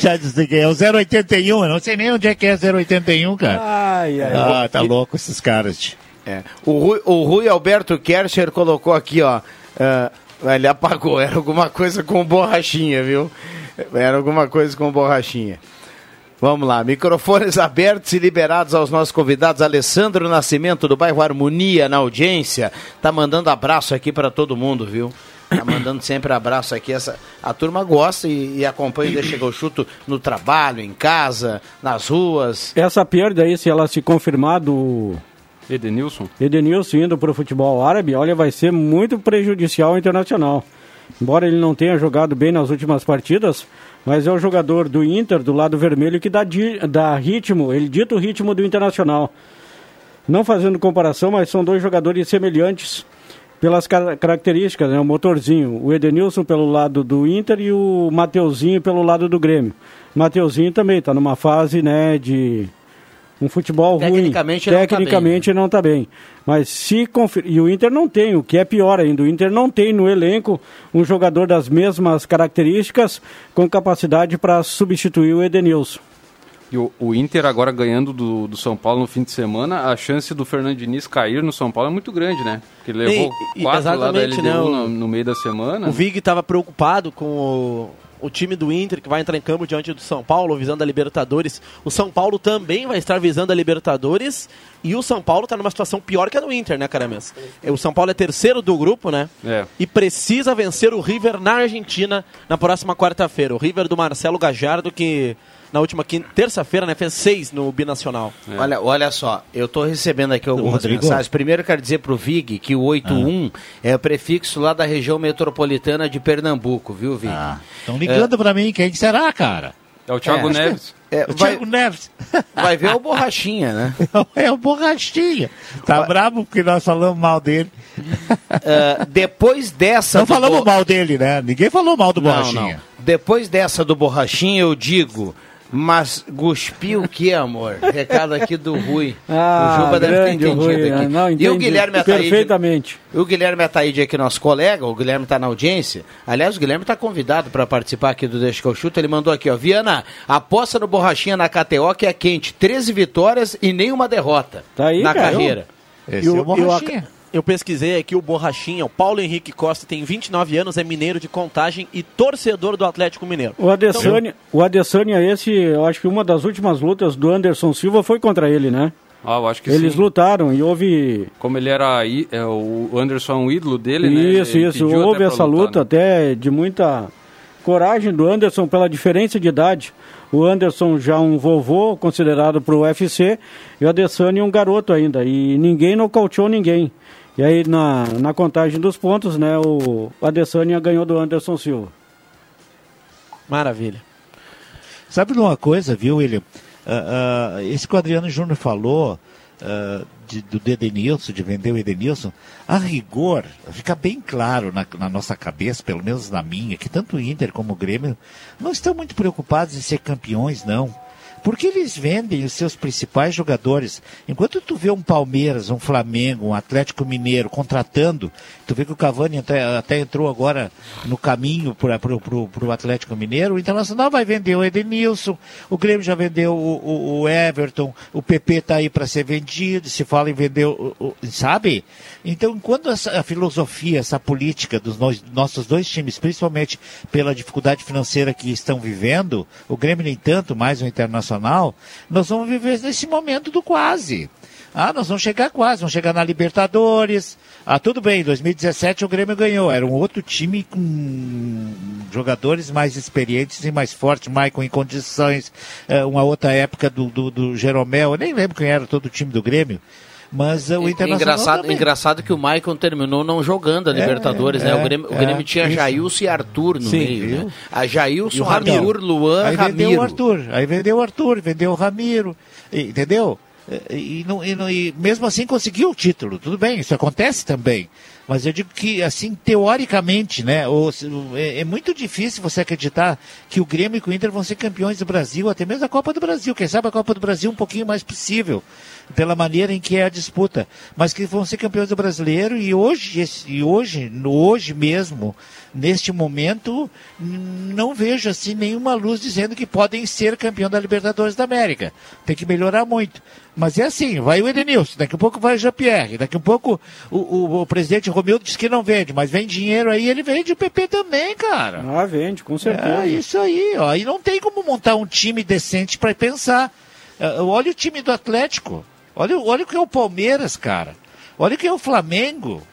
Já 0.00 0.16
desliguei, 0.16 0.60
é 0.60 0.68
o 0.68 0.74
081, 0.74 1.64
eu 1.64 1.68
não 1.68 1.78
sei 1.78 1.96
nem 1.96 2.12
onde 2.12 2.28
é 2.28 2.34
que 2.34 2.46
é 2.46 2.56
081, 2.56 3.36
cara. 3.36 3.60
Ai, 3.62 4.20
ai. 4.20 4.32
Ah, 4.34 4.68
tá 4.68 4.80
louco 4.80 5.16
esses 5.16 5.40
caras. 5.40 5.96
É. 6.24 6.42
O, 6.64 6.78
Rui, 6.78 7.00
o 7.04 7.24
Rui 7.24 7.48
Alberto 7.48 7.98
Kercher 7.98 8.50
colocou 8.50 8.92
aqui, 8.92 9.22
ó. 9.22 9.40
ah, 9.78 10.10
ele 10.54 10.66
apagou, 10.66 11.20
era 11.20 11.36
alguma 11.36 11.70
coisa 11.70 12.02
com 12.02 12.24
borrachinha, 12.24 13.02
viu? 13.02 13.30
Era 13.94 14.16
alguma 14.16 14.48
coisa 14.48 14.76
com 14.76 14.90
borrachinha. 14.90 15.58
Vamos 16.38 16.68
lá, 16.68 16.84
microfones 16.84 17.56
abertos 17.56 18.12
e 18.12 18.18
liberados 18.18 18.74
aos 18.74 18.90
nossos 18.90 19.10
convidados. 19.10 19.62
Alessandro 19.62 20.28
Nascimento, 20.28 20.86
do 20.86 20.94
bairro 20.94 21.22
Harmonia, 21.22 21.88
na 21.88 21.96
audiência. 21.96 22.70
Tá 23.00 23.10
mandando 23.10 23.48
abraço 23.48 23.94
aqui 23.94 24.12
para 24.12 24.30
todo 24.30 24.54
mundo, 24.54 24.84
viu? 24.84 25.10
Tá 25.48 25.64
mandando 25.64 26.02
sempre 26.02 26.34
abraço 26.34 26.74
aqui. 26.74 26.92
Essa, 26.92 27.18
a 27.42 27.54
turma 27.54 27.82
gosta 27.82 28.28
e, 28.28 28.58
e 28.58 28.66
acompanha 28.66 29.12
o 29.12 29.14
Deixa 29.14 29.38
que 29.38 29.42
eu 29.42 29.50
chuto 29.50 29.86
no 30.06 30.18
trabalho, 30.18 30.80
em 30.80 30.92
casa, 30.92 31.62
nas 31.82 32.08
ruas. 32.08 32.70
Essa 32.76 33.02
perda 33.02 33.42
aí, 33.42 33.56
se 33.56 33.70
ela 33.70 33.88
se 33.88 34.02
confirmar 34.02 34.60
do 34.60 35.14
Edenilson. 35.70 36.28
Edenilson 36.38 36.98
indo 36.98 37.16
para 37.16 37.30
o 37.30 37.34
futebol 37.34 37.82
árabe, 37.82 38.14
olha, 38.14 38.34
vai 38.34 38.50
ser 38.50 38.70
muito 38.70 39.18
prejudicial 39.18 39.92
ao 39.92 39.98
internacional. 39.98 40.62
Embora 41.20 41.46
ele 41.46 41.56
não 41.58 41.74
tenha 41.74 41.96
jogado 41.96 42.36
bem 42.36 42.52
nas 42.52 42.68
últimas 42.68 43.04
partidas, 43.04 43.66
mas 44.06 44.26
é 44.26 44.32
o 44.32 44.38
jogador 44.38 44.88
do 44.88 45.04
Inter, 45.04 45.42
do 45.42 45.52
lado 45.52 45.76
vermelho, 45.76 46.18
que 46.20 46.30
dá, 46.30 46.44
di- 46.44 46.78
dá 46.88 47.14
ritmo, 47.16 47.72
ele 47.74 47.88
dita 47.88 48.14
o 48.14 48.18
ritmo 48.18 48.54
do 48.54 48.64
internacional. 48.64 49.32
Não 50.28 50.44
fazendo 50.44 50.78
comparação, 50.78 51.30
mas 51.32 51.50
são 51.50 51.62
dois 51.64 51.82
jogadores 51.82 52.26
semelhantes. 52.28 53.04
pelas 53.58 53.86
car- 53.86 54.18
características, 54.18 54.90
né? 54.90 55.00
O 55.00 55.04
motorzinho, 55.04 55.80
o 55.82 55.90
Edenilson 55.90 56.44
pelo 56.44 56.70
lado 56.70 57.02
do 57.02 57.26
Inter 57.26 57.58
e 57.58 57.72
o 57.72 58.10
Mateuzinho 58.12 58.82
pelo 58.82 59.02
lado 59.02 59.30
do 59.30 59.40
Grêmio. 59.40 59.72
Mateuzinho 60.14 60.70
também 60.70 60.98
está 60.98 61.14
numa 61.14 61.34
fase, 61.34 61.80
né, 61.80 62.18
de 62.18 62.68
um 63.40 63.48
futebol 63.48 63.98
Tecnicamente 63.98 64.70
ruim. 64.70 64.76
não 64.78 64.86
tá 64.86 64.88
Tecnicamente 64.96 65.52
não 65.54 65.66
está 65.66 65.82
bem. 65.82 66.08
Mas 66.46 66.68
se 66.68 67.06
confer... 67.06 67.44
e 67.46 67.60
o 67.60 67.68
Inter 67.68 67.90
não 67.90 68.08
tem, 68.08 68.34
o 68.34 68.42
que 68.42 68.56
é 68.56 68.64
pior 68.64 68.98
ainda, 69.00 69.22
o 69.22 69.26
Inter 69.26 69.50
não 69.50 69.68
tem 69.68 69.92
no 69.92 70.08
elenco 70.08 70.60
um 70.94 71.04
jogador 71.04 71.46
das 71.46 71.68
mesmas 71.68 72.24
características 72.24 73.20
com 73.54 73.68
capacidade 73.68 74.38
para 74.38 74.62
substituir 74.62 75.34
o 75.34 75.42
Edenilson. 75.42 76.00
E 76.72 76.76
o, 76.76 76.90
o 76.98 77.14
Inter 77.14 77.46
agora 77.46 77.70
ganhando 77.70 78.12
do, 78.12 78.48
do 78.48 78.56
São 78.56 78.76
Paulo 78.76 79.00
no 79.02 79.06
fim 79.06 79.22
de 79.22 79.30
semana, 79.30 79.82
a 79.88 79.96
chance 79.96 80.34
do 80.34 80.44
Fernando 80.44 80.76
Diniz 80.76 81.06
cair 81.06 81.40
no 81.42 81.52
São 81.52 81.70
Paulo 81.70 81.90
é 81.90 81.92
muito 81.92 82.10
grande, 82.10 82.42
né? 82.42 82.60
Porque 82.78 82.90
ele 82.90 82.98
levou 83.06 83.30
E- 83.54 83.62
quatro 83.62 83.84
lá 84.00 84.10
da 84.10 84.18
LDU 84.20 84.42
né, 84.42 84.58
o- 84.58 84.68
no, 84.70 84.88
no 84.88 85.06
meio 85.08 85.24
da 85.24 85.34
semana. 85.36 85.88
O 85.88 85.92
Vig 85.92 86.18
estava 86.18 86.42
preocupado 86.42 87.12
com 87.12 87.24
o, 87.24 87.90
o 88.20 88.30
time 88.30 88.56
do 88.56 88.72
Inter 88.72 89.00
que 89.00 89.08
vai 89.08 89.20
entrar 89.20 89.36
em 89.36 89.40
campo 89.40 89.66
diante 89.66 89.92
do 89.92 90.00
São 90.00 90.22
Paulo, 90.22 90.56
visando 90.56 90.82
a 90.82 90.86
Libertadores. 90.86 91.60
O 91.84 91.90
São 91.90 92.10
Paulo 92.10 92.38
também 92.38 92.86
vai 92.86 92.98
estar 92.98 93.18
visando 93.18 93.52
a 93.52 93.54
Libertadores. 93.54 94.48
E 94.82 94.94
o 94.94 95.02
São 95.02 95.20
Paulo 95.20 95.44
está 95.44 95.56
numa 95.56 95.70
situação 95.70 96.00
pior 96.00 96.30
que 96.30 96.36
a 96.36 96.40
do 96.40 96.52
Inter, 96.52 96.78
né, 96.78 96.86
Caramês? 96.86 97.34
O 97.64 97.76
São 97.76 97.92
Paulo 97.92 98.10
é 98.10 98.14
terceiro 98.14 98.62
do 98.62 98.76
grupo, 98.76 99.10
né? 99.10 99.28
É. 99.44 99.66
E 99.78 99.86
precisa 99.86 100.54
vencer 100.54 100.94
o 100.94 101.00
River 101.00 101.40
na 101.40 101.54
Argentina 101.54 102.24
na 102.48 102.56
próxima 102.56 102.94
quarta-feira. 102.94 103.54
O 103.54 103.58
River 103.58 103.88
do 103.88 103.96
Marcelo 103.96 104.38
Gajardo, 104.38 104.92
que 104.92 105.36
na 105.76 105.80
última 105.80 106.02
quinta- 106.02 106.26
terça-feira 106.34 106.86
né, 106.86 106.94
fez 106.94 107.12
seis 107.12 107.52
no 107.52 107.70
Binacional. 107.70 108.32
Olha, 108.56 108.80
olha 108.80 109.10
só, 109.10 109.44
eu 109.52 109.66
estou 109.66 109.84
recebendo 109.84 110.32
aqui 110.32 110.48
algumas 110.48 110.72
Rodrigo? 110.72 111.02
mensagens. 111.02 111.28
Primeiro 111.28 111.60
eu 111.60 111.66
quero 111.66 111.82
dizer 111.82 111.98
pro 111.98 112.16
Vig 112.16 112.58
que 112.58 112.74
o 112.74 112.80
81 112.80 113.50
é 113.84 113.94
o 113.94 113.98
prefixo 113.98 114.58
lá 114.58 114.72
da 114.72 114.86
região 114.86 115.18
metropolitana 115.18 116.08
de 116.08 116.18
Pernambuco, 116.18 116.94
viu, 116.94 117.14
Vig? 117.18 117.34
Estão 117.80 117.98
ligando 117.98 118.38
pra 118.38 118.54
mim, 118.54 118.72
quem 118.72 118.90
será, 118.94 119.30
cara? 119.34 119.74
É 120.08 120.12
o 120.14 120.18
Thiago 120.20 120.48
É, 120.48 120.52
Neves. 120.52 120.94
É, 121.08 121.22
o 121.22 121.34
vai, 121.36 121.50
Thiago 121.52 121.66
Neves. 121.66 122.10
vai 122.54 122.76
ver 122.76 122.94
o 122.94 122.98
Borrachinha, 122.98 123.72
né? 123.72 123.94
É 124.34 124.50
o 124.50 124.56
Borrachinha. 124.56 125.48
Tá 125.84 126.02
bravo 126.02 126.44
porque 126.44 126.62
nós 126.64 126.82
falamos 126.84 127.16
mal 127.18 127.40
dele. 127.40 127.70
Ah, 128.50 129.06
depois 129.08 129.70
dessa. 129.70 130.18
Não 130.20 130.26
falamos 130.26 130.58
Bo- 130.60 130.64
mal 130.64 130.84
dele, 130.84 131.16
né? 131.18 131.40
Ninguém 131.42 131.70
falou 131.70 131.96
mal 131.96 132.12
do 132.12 132.20
Não, 132.20 132.30
Borrachinha. 132.30 132.74
não. 132.98 133.04
Depois 133.04 133.48
dessa 133.48 133.84
do 133.84 133.94
Borrachinha, 133.94 134.62
eu 134.62 134.74
digo. 134.74 135.34
Mas 135.72 136.24
cuspiu 136.36 137.02
o 137.02 137.08
que, 137.08 137.32
amor? 137.34 137.78
Recado 137.92 138.34
aqui 138.34 138.56
do 138.56 138.78
Rui. 138.78 139.16
Ah, 139.28 139.78
o 139.78 139.84
Juba 139.84 140.00
deve 140.00 140.12
ter 140.12 140.18
grande 140.22 140.44
entendido 140.46 140.64
Rui, 140.64 140.92
aqui. 140.92 141.06
não, 141.08 141.28
e 141.28 141.32
o 141.32 141.34
entendi 141.34 141.58
Guilherme 141.58 141.98
Ataíde. 141.98 142.22
perfeitamente. 142.22 142.98
O 143.12 143.24
Guilherme 143.24 143.62
Ataíde 143.64 144.00
aqui, 144.02 144.16
nosso 144.16 144.40
colega, 144.40 144.86
o 144.86 144.94
Guilherme 144.94 145.24
está 145.24 145.38
na 145.38 145.46
audiência. 145.46 146.04
Aliás, 146.26 146.56
o 146.56 146.60
Guilherme 146.60 146.82
está 146.84 146.94
convidado 146.94 147.50
para 147.50 147.66
participar 147.66 148.10
aqui 148.10 148.26
do 148.28 148.38
Deixa 148.38 148.62
que 148.62 148.68
eu 148.68 148.74
chuto. 148.74 149.00
Ele 149.00 149.08
mandou 149.08 149.32
aqui, 149.32 149.50
ó. 149.50 149.56
Viana, 149.56 150.04
aposta 150.28 150.78
no 150.78 150.86
Borrachinha 150.86 151.36
na 151.36 151.48
KTO 151.48 151.94
que 151.96 152.06
é 152.06 152.12
quente. 152.12 152.54
13 152.54 152.92
vitórias 152.92 153.56
e 153.60 153.72
nenhuma 153.72 154.06
derrota 154.08 154.62
Tá 154.76 154.88
aí, 154.88 155.02
na 155.02 155.12
cara. 155.14 155.32
carreira. 155.32 155.66
Esse 156.08 156.26
eu, 156.28 156.36
é 156.36 156.40
o 156.40 156.44
Borrachinha. 156.44 157.08
eu, 157.08 157.15
eu 157.36 157.42
pesquisei 157.42 157.98
aqui 157.98 158.16
o 158.16 158.22
Borrachinha, 158.22 158.84
o 158.84 158.88
Paulo 158.88 159.20
Henrique 159.20 159.52
Costa, 159.52 159.86
tem 159.86 160.02
29 160.04 160.56
anos, 160.56 160.76
é 160.76 160.84
mineiro 160.84 161.20
de 161.20 161.28
contagem 161.28 161.86
e 161.92 162.02
torcedor 162.02 162.76
do 162.76 162.84
Atlético 162.84 163.26
Mineiro. 163.26 163.54
O 163.58 163.70
Adesanya, 163.70 164.34
o 164.52 164.62
Adesanya, 164.62 165.22
esse, 165.22 165.50
eu 165.52 165.84
acho 165.84 166.00
que 166.00 166.08
uma 166.08 166.24
das 166.24 166.44
últimas 166.44 166.80
lutas 166.80 167.14
do 167.14 167.30
Anderson 167.30 167.72
Silva 167.72 168.02
foi 168.02 168.18
contra 168.18 168.48
ele, 168.48 168.70
né? 168.70 168.92
Ah, 169.24 169.38
eu 169.38 169.48
acho 169.48 169.62
que 169.62 169.70
Eles 169.70 169.94
sim. 169.94 169.98
lutaram 169.98 170.52
e 170.52 170.62
houve. 170.62 171.26
Como 171.38 171.58
ele 171.58 171.68
era 171.68 172.02
é, 172.30 172.44
o 172.44 172.90
Anderson 172.94 173.32
é 173.32 173.36
um 173.36 173.50
ídolo 173.50 173.76
dele, 173.76 174.08
né? 174.08 174.20
Isso, 174.40 174.56
Ele 174.56 174.68
isso. 174.68 174.86
até 174.86 174.96
Houve 174.96 175.24
essa 175.24 175.44
lutar, 175.44 175.66
luta 175.66 175.78
né? 175.80 175.82
até 175.82 176.34
de 176.36 176.50
muita 176.50 177.08
coragem 177.64 178.12
do 178.12 178.28
Anderson 178.28 178.68
pela 178.68 178.88
diferença 178.88 179.40
de 179.40 179.48
idade. 179.48 179.92
O 180.30 180.44
Anderson 180.44 180.98
já 180.98 181.18
um 181.18 181.38
vovô 181.38 181.96
considerado 181.96 182.60
para 182.60 182.74
o 182.76 182.82
UFC 182.82 183.38
e 183.80 183.84
o 183.84 183.88
Adesanya 183.88 184.44
um 184.44 184.50
garoto 184.50 184.92
ainda. 184.92 185.24
E 185.24 185.58
ninguém 185.58 185.96
nocauteou 185.96 186.48
ninguém. 186.48 186.92
E 187.38 187.42
aí 187.42 187.66
na, 187.66 188.04
na 188.18 188.32
contagem 188.32 188.80
dos 188.80 188.96
pontos, 188.96 189.36
né, 189.36 189.58
o 189.58 190.10
Adesanya 190.22 190.80
ganhou 190.80 191.04
do 191.04 191.18
Anderson 191.18 191.56
Silva. 191.56 191.88
Maravilha. 193.48 194.02
Sabe 195.08 195.32
de 195.34 195.38
uma 195.38 195.56
coisa, 195.56 195.94
viu, 195.94 196.16
William? 196.16 196.42
Ah, 196.86 197.56
ah, 197.58 197.62
esse 197.62 197.86
que 197.86 197.94
o 197.94 197.98
Adriano 197.98 198.28
Júnior 198.30 198.56
falou 198.56 199.18
ah, 199.62 200.04
de- 200.26 200.42
do 200.42 200.60
Edenilson, 200.68 201.32
de 201.32 201.42
vender 201.42 201.72
o 201.72 201.78
Edenilson, 201.78 202.32
a 202.66 202.78
rigor, 202.78 203.44
fica 203.70 203.94
bem 203.94 204.20
claro 204.20 204.72
na, 204.72 204.86
na 204.98 205.08
nossa 205.08 205.36
cabeça, 205.36 205.82
pelo 205.82 206.02
menos 206.02 206.30
na 206.30 206.42
minha, 206.42 206.76
que 206.76 206.88
tanto 206.88 207.16
o 207.16 207.20
Inter 207.20 207.52
como 207.52 207.72
o 207.72 207.76
Grêmio 207.76 208.16
não 208.58 208.72
estão 208.72 208.94
muito 208.94 209.14
preocupados 209.14 209.76
em 209.76 209.80
ser 209.80 209.98
campeões, 209.98 210.64
não. 210.64 210.92
Porque 211.42 211.66
eles 211.68 211.96
vendem 211.96 212.44
os 212.44 212.52
seus 212.52 212.74
principais 212.74 213.34
jogadores. 213.34 214.02
Enquanto 214.28 214.60
tu 214.60 214.74
vê 214.76 214.90
um 214.90 215.00
Palmeiras, 215.00 215.70
um 215.70 215.78
Flamengo, 215.78 216.46
um 216.48 216.54
Atlético 216.54 217.04
Mineiro 217.04 217.48
contratando, 217.48 218.32
tu 218.66 218.74
vê 218.74 218.84
que 218.84 218.92
o 218.92 218.96
Cavani 218.96 219.38
até, 219.38 219.62
até 219.76 219.98
entrou 220.00 220.28
agora 220.28 220.72
no 221.04 221.16
caminho 221.16 221.74
para 221.74 221.96
o 222.66 222.72
Atlético 222.72 223.14
Mineiro, 223.14 223.54
o 223.54 223.58
Internacional 223.58 224.10
vai 224.10 224.24
vender 224.24 224.56
o 224.56 224.64
Edenilson, 224.64 225.38
o 225.70 225.78
Grêmio 225.78 226.02
já 226.02 226.14
vendeu 226.14 226.54
o, 226.54 226.76
o- 226.84 227.20
o 227.20 227.28
Everton, 227.28 227.94
o 228.12 228.20
PP 228.22 228.54
está 228.54 228.76
aí 228.76 228.90
para 228.90 229.06
ser 229.06 229.24
vendido, 229.24 229.88
se 229.88 230.04
fala 230.04 230.28
em 230.30 230.34
vender, 230.34 230.66
sabe? 231.30 231.84
Então, 232.24 232.58
quando 232.58 232.90
essa 232.90 233.22
filosofia, 233.22 234.00
essa 234.00 234.18
política 234.18 234.80
dos 234.80 234.98
nos- 234.98 235.22
nossos 235.32 235.66
dois 235.66 235.88
times, 235.88 236.18
principalmente 236.18 236.78
pela 237.12 237.34
dificuldade 237.34 237.84
financeira 237.84 238.34
que 238.34 238.50
estão 238.50 238.80
vivendo, 238.80 239.46
o 239.68 239.76
Grêmio 239.76 240.04
nem 240.04 240.16
tanto, 240.16 240.56
mais 240.56 240.82
o 240.82 240.86
Internacional, 240.86 241.25
nós 242.08 242.28
vamos 242.28 242.48
viver 242.48 242.80
nesse 242.80 243.06
momento 243.06 243.50
do 243.50 243.62
quase. 243.62 244.30
Ah, 244.78 244.92
nós 244.92 245.08
vamos 245.08 245.22
chegar 245.22 245.48
quase, 245.48 245.80
vamos 245.80 245.92
chegar 245.94 246.12
na 246.12 246.22
Libertadores. 246.22 247.38
Ah, 247.64 247.78
tudo 247.78 247.98
bem, 247.98 248.20
em 248.20 248.24
2017 248.24 249.06
o 249.06 249.08
Grêmio 249.08 249.34
ganhou. 249.34 249.70
Era 249.70 249.86
um 249.86 249.92
outro 249.92 250.20
time 250.20 250.64
com 250.64 251.72
jogadores 252.12 252.70
mais 252.70 252.94
experientes 252.94 253.64
e 253.64 253.72
mais 253.72 253.94
fortes, 253.94 254.28
Maicon 254.30 254.62
em 254.62 254.68
condições. 254.68 255.50
eh, 255.88 256.04
uma 256.04 256.22
outra 256.22 256.52
época 256.52 256.90
do, 256.90 257.06
do, 257.06 257.30
do 257.30 257.56
Jeromel, 257.56 258.12
eu 258.12 258.18
nem 258.18 258.34
lembro 258.34 258.54
quem 258.54 258.68
era 258.68 258.86
todo 258.86 259.06
o 259.06 259.10
time 259.10 259.32
do 259.32 259.42
Grêmio. 259.42 259.80
Mas 260.32 260.70
o 260.70 260.88
Internacional 260.88 261.16
Engraçado, 261.16 261.62
também. 261.62 261.76
engraçado 261.76 262.22
que 262.22 262.32
o 262.32 262.38
Maicon 262.38 262.76
terminou 262.76 263.22
não 263.22 263.42
jogando 263.42 263.88
a 263.88 263.92
Libertadores, 263.92 264.62
né? 264.62 264.70
é, 264.70 264.74
O 264.74 264.82
Grêmio, 264.82 265.08
o 265.10 265.14
é, 265.14 265.18
Grêmio 265.18 265.44
tinha 265.44 265.66
isso. 265.66 265.74
Jailson 265.76 266.24
e 266.24 266.28
Arthur 266.28 266.74
no 266.80 266.88
Sim, 266.88 266.98
meio, 266.98 267.44
né? 267.44 267.52
A 267.70 267.86
Jailson, 267.86 268.42
o 268.42 268.46
Ramiro. 268.46 269.00
Luan, 269.00 269.44
Aí 269.44 269.56
vendeu 269.56 269.86
Ramiro. 269.86 270.00
o 270.00 270.02
Arthur, 270.02 270.40
aí 270.50 270.66
vendeu 270.66 270.96
o 270.96 271.00
Arthur, 271.02 271.40
vendeu 271.40 271.70
o 271.70 271.74
Ramiro, 271.74 272.36
entendeu? 272.72 273.38
E, 273.90 274.24
e 274.24 274.26
e 274.44 274.72
e 274.88 274.94
mesmo 274.98 275.26
assim 275.26 275.46
conseguiu 275.46 275.90
o 275.90 275.94
título, 275.94 276.38
tudo 276.38 276.58
bem, 276.58 276.80
isso 276.80 276.94
acontece 276.94 277.44
também. 277.44 277.88
Mas 278.28 278.44
eu 278.44 278.52
digo 278.52 278.70
que, 278.74 279.02
assim, 279.04 279.36
teoricamente, 279.36 280.44
né, 280.44 280.66
ou 280.66 280.90
é, 281.34 281.60
é 281.60 281.64
muito 281.64 281.94
difícil 281.94 282.42
você 282.42 282.60
acreditar 282.60 283.18
que 283.48 283.60
o 283.60 283.64
Grêmio 283.64 284.02
e 284.04 284.10
o 284.10 284.12
Inter 284.12 284.32
vão 284.32 284.42
ser 284.42 284.56
campeões 284.56 284.98
do 284.98 285.04
Brasil, 285.04 285.48
até 285.48 285.64
mesmo 285.64 285.84
a 285.84 285.88
Copa 285.88 286.12
do 286.12 286.18
Brasil. 286.18 286.54
Quem 286.54 286.66
sabe 286.66 286.88
a 286.88 286.90
Copa 286.90 287.14
do 287.14 287.20
Brasil 287.20 287.50
um 287.50 287.54
pouquinho 287.54 287.86
mais 287.86 288.02
possível, 288.02 288.62
pela 289.14 289.36
maneira 289.36 289.72
em 289.72 289.78
que 289.80 289.96
é 289.96 290.04
a 290.04 290.08
disputa. 290.08 290.66
Mas 290.96 291.12
que 291.12 291.24
vão 291.24 291.44
ser 291.44 291.56
campeões 291.56 291.88
do 291.88 291.94
brasileiro 291.94 292.56
e 292.56 292.74
hoje, 292.74 293.20
esse- 293.20 293.48
e 293.48 293.62
hoje, 293.62 294.10
no 294.10 294.32
hoje 294.32 294.74
mesmo, 294.74 295.34
neste 295.72 296.10
momento, 296.10 296.90
não 297.20 297.94
vejo 297.94 298.28
assim 298.28 298.54
nenhuma 298.54 298.94
luz 298.94 299.20
dizendo 299.20 299.54
que 299.54 299.66
podem 299.66 300.04
ser 300.06 300.36
campeão 300.36 300.68
da 300.68 300.80
Libertadores 300.80 301.36
da 301.36 301.44
América. 301.44 301.92
Tem 302.24 302.34
que 302.34 302.44
melhorar 302.46 302.84
muito. 302.84 303.22
Mas 303.58 303.78
é 303.78 303.84
assim, 303.84 304.20
vai 304.20 304.42
o 304.42 304.48
Edenilson, 304.48 304.98
daqui 304.98 305.14
a 305.14 305.18
pouco 305.18 305.40
vai 305.40 305.54
o 305.54 305.58
Jean-Pierre, 305.58 306.18
daqui 306.18 306.36
a 306.36 306.40
pouco 306.40 306.78
o, 307.10 307.16
o- 307.16 307.60
o 307.62 307.66
presidente 307.66 308.10
Romildo 308.16 308.44
diz 308.44 308.56
que 308.56 308.66
não 308.66 308.82
vende, 308.82 309.12
mas 309.12 309.30
vem 309.30 309.46
dinheiro 309.46 309.90
aí, 309.90 310.08
ele 310.08 310.22
vende 310.22 310.50
o 310.52 310.56
PP 310.56 310.88
também, 310.88 311.36
cara. 311.36 311.84
Ah, 311.86 312.06
vende, 312.06 312.42
com 312.42 312.56
certeza. 312.56 313.02
É 313.04 313.06
isso 313.06 313.38
aí, 313.38 313.74
ó. 313.76 313.94
E 313.94 314.06
não 314.06 314.18
tem 314.18 314.40
como 314.40 314.62
montar 314.62 314.96
um 314.96 315.04
time 315.04 315.44
decente 315.44 315.98
para 315.98 316.14
pensar. 316.14 316.72
É, 317.20 317.40
Olha 317.42 317.70
o 317.70 317.74
time 317.74 318.00
do 318.00 318.10
Atlético. 318.10 318.82
Olha, 319.14 319.38
olha 319.38 319.64
o 319.64 319.66
que 319.66 319.76
é 319.76 319.80
o 319.80 319.86
Palmeiras, 319.86 320.56
cara. 320.56 320.96
Olha 321.38 321.56
o 321.56 321.58
que 321.58 321.66
é 321.66 321.72
o 321.72 321.76
Flamengo. 321.78 322.66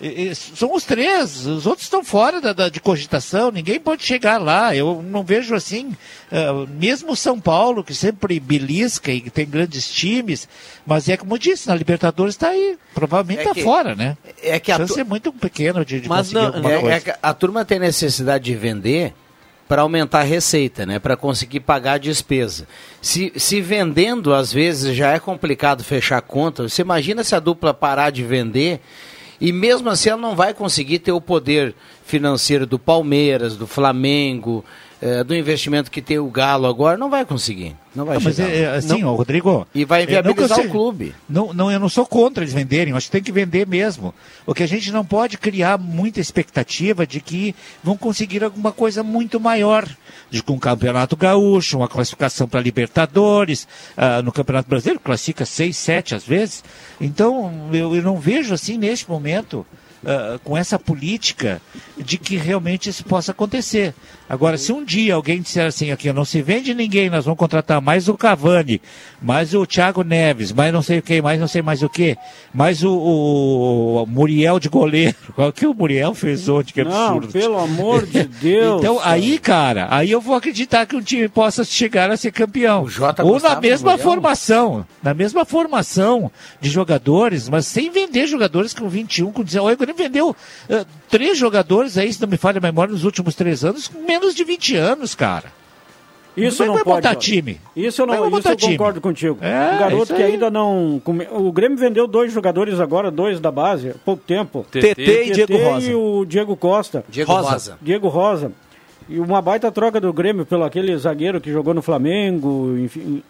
E- 0.00 0.28
e 0.28 0.34
são 0.34 0.74
os 0.74 0.84
três, 0.84 1.44
os 1.46 1.66
outros 1.66 1.84
estão 1.86 2.02
fora 2.02 2.40
da, 2.40 2.52
da- 2.52 2.68
de 2.70 2.80
cogitação, 2.80 3.50
ninguém 3.50 3.78
pode 3.78 4.02
chegar 4.04 4.38
lá. 4.38 4.74
Eu 4.74 5.02
não 5.06 5.22
vejo 5.22 5.54
assim, 5.54 5.94
eh, 6.32 6.46
mesmo 6.78 7.12
o 7.12 7.16
São 7.16 7.38
Paulo, 7.38 7.84
que 7.84 7.94
sempre 7.94 8.40
belisca 8.40 9.12
e 9.12 9.20
tem 9.28 9.46
grandes 9.46 9.90
times, 9.90 10.48
mas 10.86 11.08
é 11.08 11.16
como 11.16 11.34
eu 11.34 11.38
disse, 11.38 11.68
na 11.68 11.74
Libertadores 11.74 12.34
está 12.34 12.48
aí, 12.48 12.78
provavelmente 12.94 13.40
É 13.40 13.42
está 13.42 13.54
que- 13.54 13.62
fora, 13.62 13.94
né? 13.94 14.16
É 14.42 14.58
que 14.58 14.72
a, 14.72 14.76
a 14.76 14.78
chance 14.78 14.94
tu- 14.94 15.00
é 15.00 15.04
muito 15.04 15.32
pequena 15.32 15.84
de, 15.84 16.00
de 16.00 16.08
Mas 16.08 16.32
conseguir 16.32 16.60
não, 16.62 16.70
é- 16.70 16.96
é 17.06 17.18
a 17.22 17.34
turma 17.34 17.64
tem 17.64 17.78
necessidade 17.78 18.44
de 18.44 18.54
vender 18.54 19.12
para 19.68 19.82
aumentar 19.82 20.20
a 20.20 20.24
receita, 20.24 20.84
né? 20.84 20.98
Para 20.98 21.16
conseguir 21.16 21.60
pagar 21.60 21.92
a 21.92 21.98
despesa. 21.98 22.66
Se, 23.00 23.32
se 23.36 23.60
vendendo, 23.60 24.34
às 24.34 24.52
vezes, 24.52 24.96
já 24.96 25.12
é 25.12 25.18
complicado 25.20 25.84
fechar 25.84 26.16
a 26.18 26.20
conta, 26.22 26.68
você 26.68 26.82
imagina 26.82 27.22
se 27.22 27.36
a 27.36 27.38
dupla 27.38 27.72
parar 27.72 28.10
de 28.10 28.24
vender 28.24 28.80
E 29.40 29.52
mesmo 29.52 29.88
assim 29.88 30.10
ela 30.10 30.20
não 30.20 30.36
vai 30.36 30.52
conseguir 30.52 30.98
ter 30.98 31.12
o 31.12 31.20
poder 31.20 31.74
financeiro 32.04 32.66
do 32.66 32.78
Palmeiras, 32.78 33.56
do 33.56 33.66
Flamengo, 33.66 34.64
eh, 35.02 35.24
do 35.24 35.34
investimento 35.34 35.90
que 35.90 36.02
tem 36.02 36.18
o 36.18 36.28
Galo 36.28 36.66
agora, 36.66 36.96
não 36.98 37.08
vai 37.10 37.24
conseguir. 37.24 37.74
Não 37.94 38.04
vai 38.04 38.18
mas 38.20 38.36
chegar 38.36 38.48
é, 38.50 38.68
lá. 38.68 38.74
é 38.74 38.76
assim, 38.78 39.00
Não- 39.02 39.12
ó, 39.12 39.16
Rodrigo. 39.16 39.66
E 39.74 39.84
vai 39.84 40.02
é, 40.02 40.06
não 40.06 40.10
inviabilizar 40.12 40.58
sei- 40.58 40.66
o 40.66 40.70
clube. 40.70 41.14
Não, 41.28 41.52
não, 41.52 41.70
eu 41.72 41.80
não 41.80 41.88
sou 41.88 42.06
contra 42.06 42.44
eles 42.44 42.54
venderem, 42.54 42.94
acho 42.94 43.06
que 43.06 43.12
tem 43.12 43.22
que 43.22 43.32
vender 43.32 43.66
mesmo. 43.66 44.14
O 44.46 44.54
que 44.54 44.62
a 44.62 44.66
gente 44.68 44.92
não 44.92 45.04
pode 45.04 45.36
criar 45.38 45.76
muita 45.78 46.20
expectativa 46.20 47.06
de 47.06 47.20
que 47.20 47.54
vão 47.82 47.96
conseguir 47.96 48.44
alguma 48.44 48.70
coisa 48.72 49.02
muito 49.02 49.40
maior. 49.40 49.88
De 50.30 50.42
que 50.42 50.52
um 50.52 50.58
campeonato 50.58 51.16
gaúcho, 51.16 51.78
uma 51.78 51.88
classificação 51.88 52.46
para 52.46 52.60
Libertadores, 52.60 53.66
ah, 53.96 54.22
no 54.22 54.30
Campeonato 54.30 54.68
Brasileiro 54.68 55.00
classifica 55.00 55.44
seis, 55.44 55.76
sete 55.76 56.14
às 56.14 56.24
vezes. 56.24 56.62
Então, 57.00 57.68
eu, 57.72 57.96
eu 57.96 58.02
não 58.02 58.16
vejo 58.18 58.54
assim 58.54 58.76
neste 58.78 59.08
momento. 59.10 59.66
ah, 60.06 60.38
com 60.44 60.56
essa 60.56 60.78
política 60.78 61.60
de 61.98 62.16
que 62.16 62.36
realmente 62.36 62.88
isso 62.88 63.04
possa 63.04 63.32
acontecer. 63.32 63.92
Agora, 64.30 64.56
se 64.56 64.72
um 64.72 64.84
dia 64.84 65.16
alguém 65.16 65.42
disser 65.42 65.66
assim, 65.66 65.90
aqui 65.90 66.12
não 66.12 66.24
se 66.24 66.40
vende 66.40 66.72
ninguém, 66.72 67.10
nós 67.10 67.24
vamos 67.24 67.36
contratar 67.36 67.80
mais 67.80 68.08
o 68.08 68.16
Cavani, 68.16 68.80
mais 69.20 69.54
o 69.54 69.66
Thiago 69.66 70.04
Neves, 70.04 70.52
mais 70.52 70.72
não 70.72 70.82
sei 70.82 71.00
o 71.00 71.02
que, 71.02 71.20
mais 71.20 71.40
não 71.40 71.48
sei 71.48 71.62
mais 71.62 71.82
o 71.82 71.88
que, 71.88 72.16
mais 72.54 72.84
o, 72.84 72.92
o 72.92 74.06
Muriel 74.06 74.60
de 74.60 74.68
goleiro. 74.68 75.16
Qual 75.34 75.52
que 75.52 75.66
o 75.66 75.74
Muriel 75.74 76.14
fez 76.14 76.48
ontem, 76.48 76.72
que 76.72 76.84
Não, 76.84 77.16
absurdo. 77.16 77.32
pelo 77.32 77.58
amor 77.58 78.06
de 78.06 78.22
Deus. 78.40 78.80
Então, 78.80 79.00
aí, 79.02 79.36
cara, 79.36 79.88
aí 79.90 80.12
eu 80.12 80.20
vou 80.20 80.36
acreditar 80.36 80.86
que 80.86 80.94
um 80.94 81.02
time 81.02 81.28
possa 81.28 81.64
chegar 81.64 82.08
a 82.08 82.16
ser 82.16 82.30
campeão. 82.30 82.88
Jota 82.88 83.24
Ou 83.24 83.40
na 83.40 83.60
mesma 83.60 83.98
formação, 83.98 84.86
na 85.02 85.12
mesma 85.12 85.44
formação 85.44 86.30
de 86.60 86.70
jogadores, 86.70 87.48
mas 87.48 87.66
sem 87.66 87.90
vender 87.90 88.28
jogadores 88.28 88.72
com 88.72 88.88
21, 88.88 89.32
com 89.32 89.42
19. 89.42 89.74
O 89.74 89.76
Grêmio 89.76 89.96
vendeu 89.96 90.36
eh, 90.68 90.84
três 91.08 91.36
jogadores 91.36 91.98
aí, 91.98 92.12
se 92.12 92.20
não 92.20 92.28
me 92.28 92.36
falha 92.36 92.58
a 92.58 92.60
memória, 92.60 92.92
nos 92.92 93.02
últimos 93.02 93.34
três 93.34 93.64
anos, 93.64 93.88
com 93.88 94.00
menos 94.06 94.19
de 94.28 94.44
20 94.44 94.76
anos, 94.76 95.14
cara. 95.14 95.52
Isso 96.36 96.62
é 96.62 96.66
não 96.66 96.74
vai 96.74 96.84
pode. 96.84 97.06
montar 97.06 97.14
time? 97.16 97.60
Isso 97.74 98.02
eu, 98.02 98.06
não, 98.06 98.14
é 98.14 98.38
isso 98.38 98.48
eu 98.48 98.56
time? 98.56 98.72
concordo 98.78 99.00
contigo. 99.00 99.38
É, 99.40 99.74
um 99.74 99.78
garoto 99.78 100.14
que 100.14 100.22
ainda 100.22 100.50
não. 100.50 101.02
O 101.32 101.52
Grêmio 101.52 101.76
vendeu 101.76 102.06
dois 102.06 102.32
jogadores 102.32 102.78
agora, 102.78 103.10
dois 103.10 103.40
da 103.40 103.50
base, 103.50 103.90
há 103.90 103.94
pouco 104.04 104.22
tempo. 104.24 104.64
TT 104.70 105.24
e 105.26 105.30
Diego 105.32 105.56
Rosa. 105.56 105.90
E 105.90 105.94
o 105.94 106.24
Diego 106.24 106.56
Costa. 106.56 107.04
Diego 107.08 107.32
Rosa. 107.32 107.50
Rosa. 107.50 107.78
Diego 107.82 108.08
Rosa. 108.08 108.52
E 109.08 109.18
uma 109.18 109.42
baita 109.42 109.72
troca 109.72 110.00
do 110.00 110.12
Grêmio 110.12 110.46
pelo 110.46 110.64
aquele 110.64 110.96
zagueiro 110.96 111.40
que 111.40 111.50
jogou 111.50 111.74
no 111.74 111.82
Flamengo, 111.82 112.76
enfim, 112.78 113.22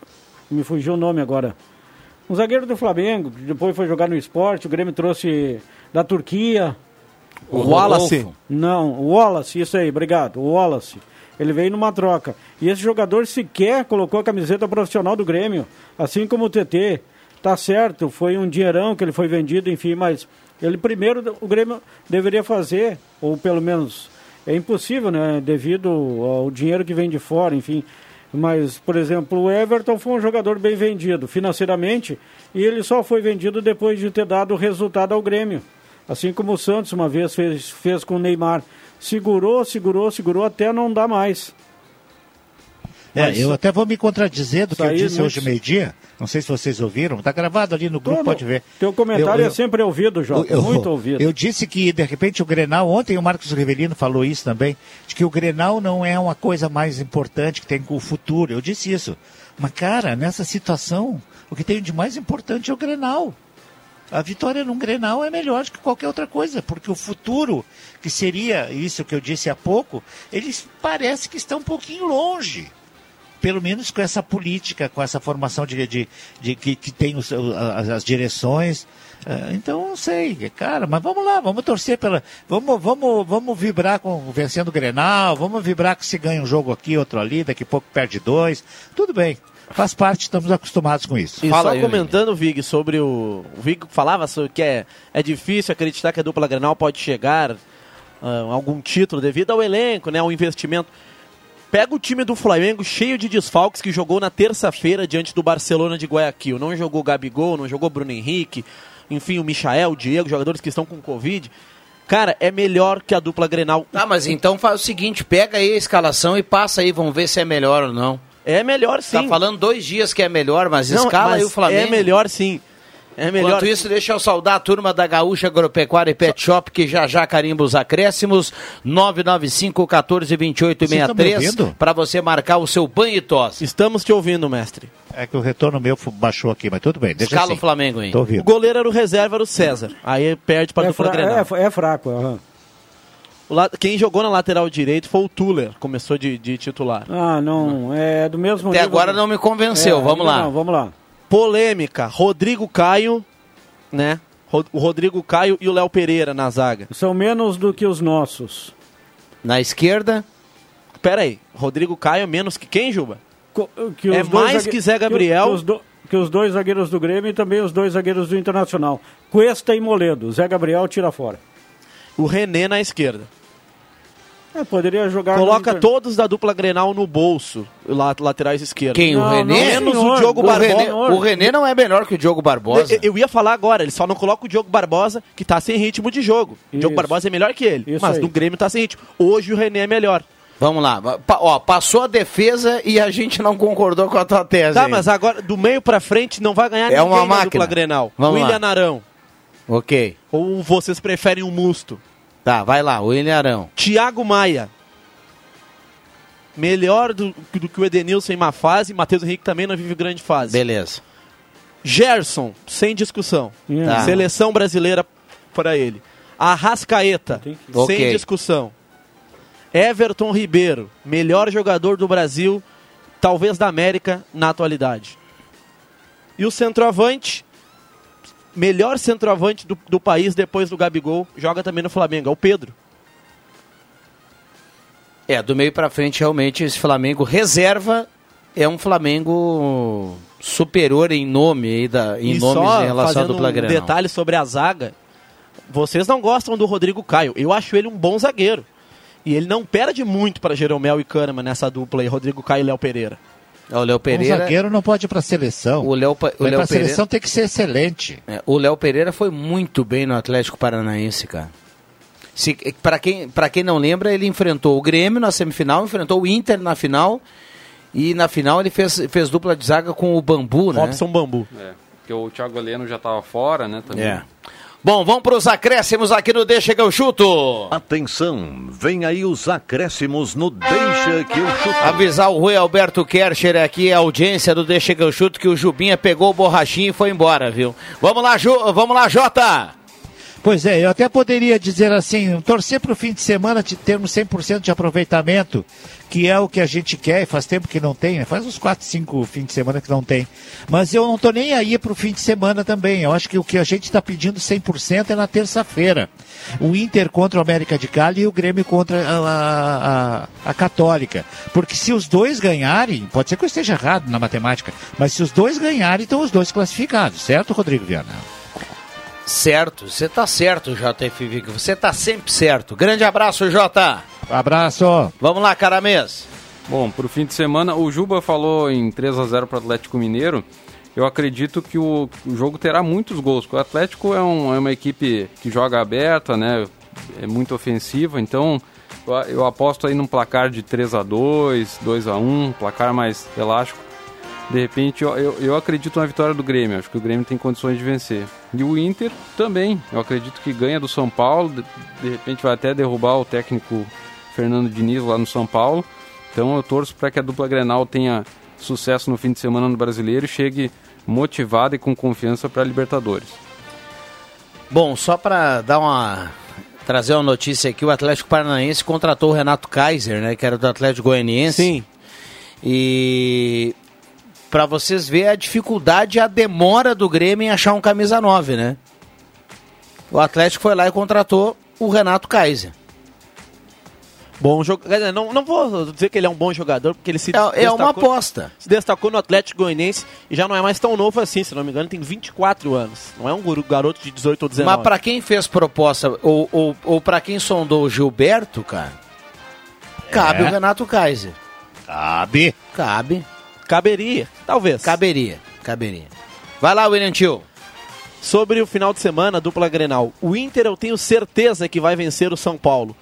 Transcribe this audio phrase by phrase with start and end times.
[0.51, 1.57] me fugiu o nome agora.
[2.29, 5.59] Um zagueiro do Flamengo, que depois foi jogar no esporte, o Grêmio trouxe
[5.93, 6.77] da Turquia.
[7.51, 8.27] O Wallace.
[8.49, 10.99] Não, o Wallace, isso aí, obrigado, o Wallace.
[11.39, 12.37] Ele veio numa troca.
[12.61, 15.67] E esse jogador sequer colocou a camiseta profissional do Grêmio,
[15.99, 17.01] assim como o TT.
[17.43, 20.29] Tá certo, foi um dinheirão que ele foi vendido, enfim, mas
[20.61, 24.11] ele primeiro o Grêmio deveria fazer, ou pelo menos
[24.47, 27.83] é impossível, né, devido ao dinheiro que vem de fora, enfim.
[28.33, 32.19] Mas, por exemplo, o Everton foi um jogador bem vendido financeiramente
[32.55, 35.63] e ele só foi vendido depois de ter dado resultado ao Grêmio.
[36.09, 38.63] Assim como o Santos uma vez fez, fez com o Neymar.
[38.99, 41.55] Segurou, segurou, segurou até não dar mais.
[43.15, 45.93] É, Mas- eu até vou me contradizer do que eu disse hoje meio-dia.
[46.19, 47.21] Não sei se vocês ouviram.
[47.21, 48.63] Tá gravado ali no grupo, Todo- pode ver.
[48.79, 50.57] Teu comentário Eu- eu- é sempre ouvido, Jota.
[50.61, 51.21] Muito ouvido.
[51.21, 54.77] Eu disse que, de repente, o Grenal, ontem o Marcos Rivelino falou isso também,
[55.09, 58.53] de que o Grenal não é uma coisa mais importante que tem com o futuro.
[58.53, 59.17] Eu disse isso.
[59.59, 61.21] Mas, cara, nessa situação,
[61.51, 63.35] o que tem de mais importante é o Grenal.
[64.11, 67.65] A vitória num Grenal é melhor do que qualquer outra coisa, porque o futuro,
[68.03, 70.03] que seria isso que eu disse há pouco,
[70.33, 72.71] eles parece que estão um pouquinho longe
[73.41, 76.07] pelo menos com essa política, com essa formação de, de,
[76.43, 78.87] de que, que tem os- as, as direções.
[79.25, 82.23] Ah, então, não sei, cara, mas vamos lá, vamos torcer pela.
[82.47, 86.71] Vamos, vamos, vamos vibrar com vencendo o Grenal, vamos vibrar que se ganha um jogo
[86.71, 88.63] aqui, outro ali, daqui a pouco perde dois.
[88.95, 89.39] Tudo bem,
[89.71, 91.45] faz parte, estamos acostumados com isso.
[91.45, 93.45] E Fala só aí, comentando, Vig, sobre o.
[93.57, 97.53] O Vig falava sobre que é, é difícil acreditar que a dupla Grenal pode chegar
[98.23, 100.19] ah, a algum título devido ao elenco, né?
[100.19, 100.89] Ao investimento.
[101.71, 105.97] Pega o time do Flamengo cheio de desfalques que jogou na terça-feira diante do Barcelona
[105.97, 106.59] de Guayaquil.
[106.59, 108.65] Não jogou Gabigol, não jogou Bruno Henrique,
[109.09, 111.49] enfim, o Michael, o Diego, jogadores que estão com Covid.
[112.09, 113.87] Cara, é melhor que a dupla Grenal.
[113.93, 117.29] Tá, mas então faz o seguinte, pega aí a escalação e passa aí, vamos ver
[117.29, 118.19] se é melhor ou não.
[118.45, 119.23] É melhor sim.
[119.23, 121.87] Tá falando dois dias que é melhor, mas Não, escala mas aí o Flamengo.
[121.89, 122.61] É melhor sim.
[123.17, 123.49] É melhor.
[123.49, 127.07] Enquanto isso, deixa eu saudar a turma da Gaúcha Agropecuária e Pet Shop, que já
[127.07, 128.51] já carimba os acréscimos.
[128.83, 131.77] 995 14 28 Vocês estão me 63 ouvindo?
[131.79, 133.63] para você marcar o seu banho e tosse.
[133.65, 134.89] Estamos te ouvindo, mestre.
[135.13, 137.55] É que o retorno meu baixou aqui, mas tudo bem, deixa Escala assim.
[137.59, 138.01] o Flamengo.
[138.11, 139.91] Tô O goleiro era o reserva, era o César.
[140.05, 141.47] Aí perde para É, fra- Grenal.
[141.59, 142.11] é, é fraco.
[142.11, 142.19] aham.
[142.21, 142.50] O la-
[143.79, 147.05] Quem jogou na lateral direito foi o Tuller, começou de, de titular.
[147.11, 150.43] Ah, não, é do mesmo Até nível agora do- não me convenceu, É, vamos lá.
[150.43, 150.93] não, vamos lá.
[151.29, 153.25] Polêmica, Rodrigo Caio,
[153.91, 154.21] né?
[154.73, 156.89] O Rodrigo Caio e o Léo Pereira na zaga.
[156.93, 158.75] São menos do que os nossos.
[159.45, 160.25] Na esquerda,
[161.01, 163.19] Pera aí, Rodrigo Caio menos que quem, Juba?
[163.55, 165.47] Co- que É os dois mais que Zé Gabriel.
[165.47, 165.81] Que, os do-
[166.11, 169.01] que os dois zagueiros do Grêmio e também os dois zagueiros do Internacional.
[169.31, 170.31] Cuesta e Moledo.
[170.31, 171.39] Zé Gabriel tira fora.
[172.19, 173.23] O René na esquerda.
[174.55, 175.39] É, poderia jogar.
[175.39, 178.97] no Coloca Inter- todos da dupla Grenal no bolso, la- laterais esquerdos.
[179.01, 179.15] quem?
[179.15, 179.45] o Não, René?
[179.45, 180.15] não, Menos senhor.
[180.17, 180.77] o Diogo o, Barbosa.
[180.77, 182.95] René o René não é melhor que o Diogo Barbosa.
[182.95, 185.77] Eu, eu ia falar agora, ele só não coloca o Diogo Barbosa, que tá sem
[185.77, 186.59] ritmo de jogo.
[186.73, 186.97] O Diogo Isso.
[186.97, 188.23] Barbosa é melhor que ele, Isso mas aí.
[188.23, 189.01] no Grêmio tá sem ritmo.
[189.17, 190.23] Hoje o René é melhor.
[190.59, 191.01] Vamos lá.
[191.27, 194.75] Pa- ó, passou a defesa e a gente não concordou com a tua tese.
[194.75, 194.91] Tá, aí.
[194.91, 198.13] mas agora do meio pra frente não vai ganhar É ninguém uma na dupla Grenal.
[198.19, 198.69] Vamos William lá.
[198.69, 199.03] Arão.
[199.69, 200.17] Ok.
[200.33, 201.99] Ou vocês preferem o Musto?
[202.45, 203.71] Tá, vai lá, o William Arão.
[203.77, 204.69] Thiago Maia.
[206.57, 208.93] Melhor do, do que o Edenilson em má fase.
[208.93, 210.53] Matheus Henrique também não vive grande fase.
[210.53, 211.01] Beleza.
[211.83, 213.53] Gerson, sem discussão.
[213.69, 213.97] Yeah.
[213.97, 214.05] Tá.
[214.05, 215.07] Seleção brasileira
[215.55, 216.03] para ele.
[216.39, 217.41] Arrascaeta,
[217.73, 217.97] Ok.
[217.97, 218.73] sem discussão.
[219.73, 222.63] Everton Ribeiro, melhor jogador do Brasil,
[223.21, 225.17] talvez da América na atualidade.
[226.39, 227.45] E o centroavante,
[228.55, 232.75] melhor centroavante do, do país depois do Gabigol, joga também no Flamengo, é o Pedro.
[235.29, 238.09] É, do meio pra frente, realmente, esse Flamengo reserva
[238.57, 243.35] é um Flamengo superior em nome da, em e nomes só em relação à fazendo
[243.35, 244.93] dupla um detalhe sobre a zaga,
[245.69, 247.33] vocês não gostam do Rodrigo Caio.
[247.37, 248.65] Eu acho ele um bom zagueiro.
[249.25, 252.65] E ele não perde muito para Jeromel e Kahneman nessa dupla aí, Rodrigo Caio e
[252.65, 253.19] Léo Pereira.
[253.71, 255.87] É, o Léo Um Pereira, zagueiro não pode ir pra seleção.
[255.87, 258.23] o Léo, o Léo pra Pereira, seleção tem que ser excelente.
[258.27, 261.51] é, o Léo Pereira foi muito bem no Atlético Paranaense, cara.
[262.35, 266.27] Se, para quem, pra quem não lembra, ele enfrentou o Grêmio na semifinal, enfrentou o
[266.27, 267.21] Inter na final
[267.93, 270.81] e na final ele fez, fez dupla de zaga com o Bambu, né?
[270.81, 271.47] Robson Bambu.
[271.59, 273.83] É, porque o Thiago Heleno já estava fora, né?
[273.87, 274.05] Também.
[274.05, 274.23] É.
[274.83, 277.69] Bom, vamos para os acréscimos aqui no Deixa que eu chuto.
[277.71, 281.77] Atenção, vem aí os acréscimos no Deixa que eu chuto.
[281.83, 285.57] Avisar o Rui Alberto Kercher aqui, a audiência do Deixa que eu chuto, que o
[285.57, 287.77] Jubinha pegou o borrachinho e foi embora, viu?
[288.01, 289.75] Vamos lá, Ju, vamos lá, Jota!
[290.43, 294.11] Pois é, eu até poderia dizer assim, torcer para o fim de semana de termos
[294.13, 295.63] 100% de aproveitamento,
[296.11, 298.25] que é o que a gente quer, e faz tempo que não tem, né?
[298.25, 300.27] faz uns 4, 5 fins de semana que não tem.
[300.69, 303.39] Mas eu não estou nem aí para o fim de semana também, eu acho que
[303.39, 306.11] o que a gente está pedindo 100% é na terça-feira.
[306.61, 309.19] O Inter contra o América de Cali e o Grêmio contra a,
[310.45, 311.25] a- a- Católica.
[311.55, 315.23] Porque se os dois ganharem, pode ser que eu esteja errado na matemática, mas se
[315.23, 318.40] os dois ganharem, estão os dois classificados, certo, Rodrigo Viana?
[319.27, 322.75] Certo, você tá certo, JF Vic, você tá sempre certo.
[322.75, 324.03] Grande abraço, Jota!
[324.29, 325.13] Abraço!
[325.21, 326.27] Vamos lá, Caramês.
[326.69, 329.99] Bom, pro fim de semana, o Juba falou em 3 a 0 para o Atlético
[329.99, 330.45] Mineiro.
[330.97, 333.45] Eu acredito que o, o jogo terá muitos gols.
[333.45, 336.67] porque O Atlético é, um- é uma equipe que joga aberta, né?
[337.23, 338.61] É muito ofensiva, então
[339.07, 343.29] eu, eu aposto aí num placar de 3 a 2 2 a 1 placar mais
[343.39, 343.79] elástico.
[344.51, 346.79] De repente, eu, eu, eu acredito na vitória do Grêmio.
[346.79, 348.27] Acho que o Grêmio tem condições de vencer.
[348.53, 349.81] E o Inter também.
[349.93, 351.51] Eu acredito que ganha do São Paulo.
[351.51, 351.65] De,
[352.03, 353.87] de repente, vai até derrubar o técnico
[354.35, 355.85] Fernando Diniz lá no São Paulo.
[356.33, 358.25] Então, eu torço para que a dupla Grenal tenha
[358.59, 360.71] sucesso no fim de semana no Brasileiro e chegue
[361.07, 363.29] motivada e com confiança para a Libertadores.
[364.71, 366.31] Bom, só para dar uma
[366.87, 370.67] trazer uma notícia aqui, o Atlético Paranaense contratou o Renato Kaiser, né, que era do
[370.67, 371.63] Atlético Goianiense.
[371.63, 371.85] Sim.
[372.63, 373.75] E
[374.51, 378.57] para vocês verem a dificuldade e a demora do Grêmio em achar um camisa 9,
[378.57, 378.77] né?
[380.11, 382.73] O Atlético foi lá e contratou o Renato Kaiser.
[384.41, 385.13] Bom jogador.
[385.13, 387.51] Não, não vou dizer que ele é um bom jogador, porque ele se É, é
[387.51, 388.51] destacou- uma aposta.
[388.59, 391.63] Se destacou no Atlético Goianiense e já não é mais tão novo assim, se não
[391.63, 393.11] me engano, tem 24 anos.
[393.19, 394.77] Não é um garoto de 18 ou 19.
[394.79, 398.93] Mas para quem fez proposta, ou, ou, ou para quem sondou o Gilberto, cara,
[400.11, 400.47] cabe É.
[400.47, 401.33] o Renato Kaiser.
[401.87, 402.55] Cabe.
[402.75, 403.25] Cabe.
[403.71, 404.83] Caberia, talvez.
[404.83, 406.07] Caberia, caberia.
[406.61, 407.41] Vai lá, William Tio.
[408.21, 410.13] Sobre o final de semana, dupla Grenal.
[410.21, 412.97] O Inter eu tenho certeza que vai vencer o São Paulo.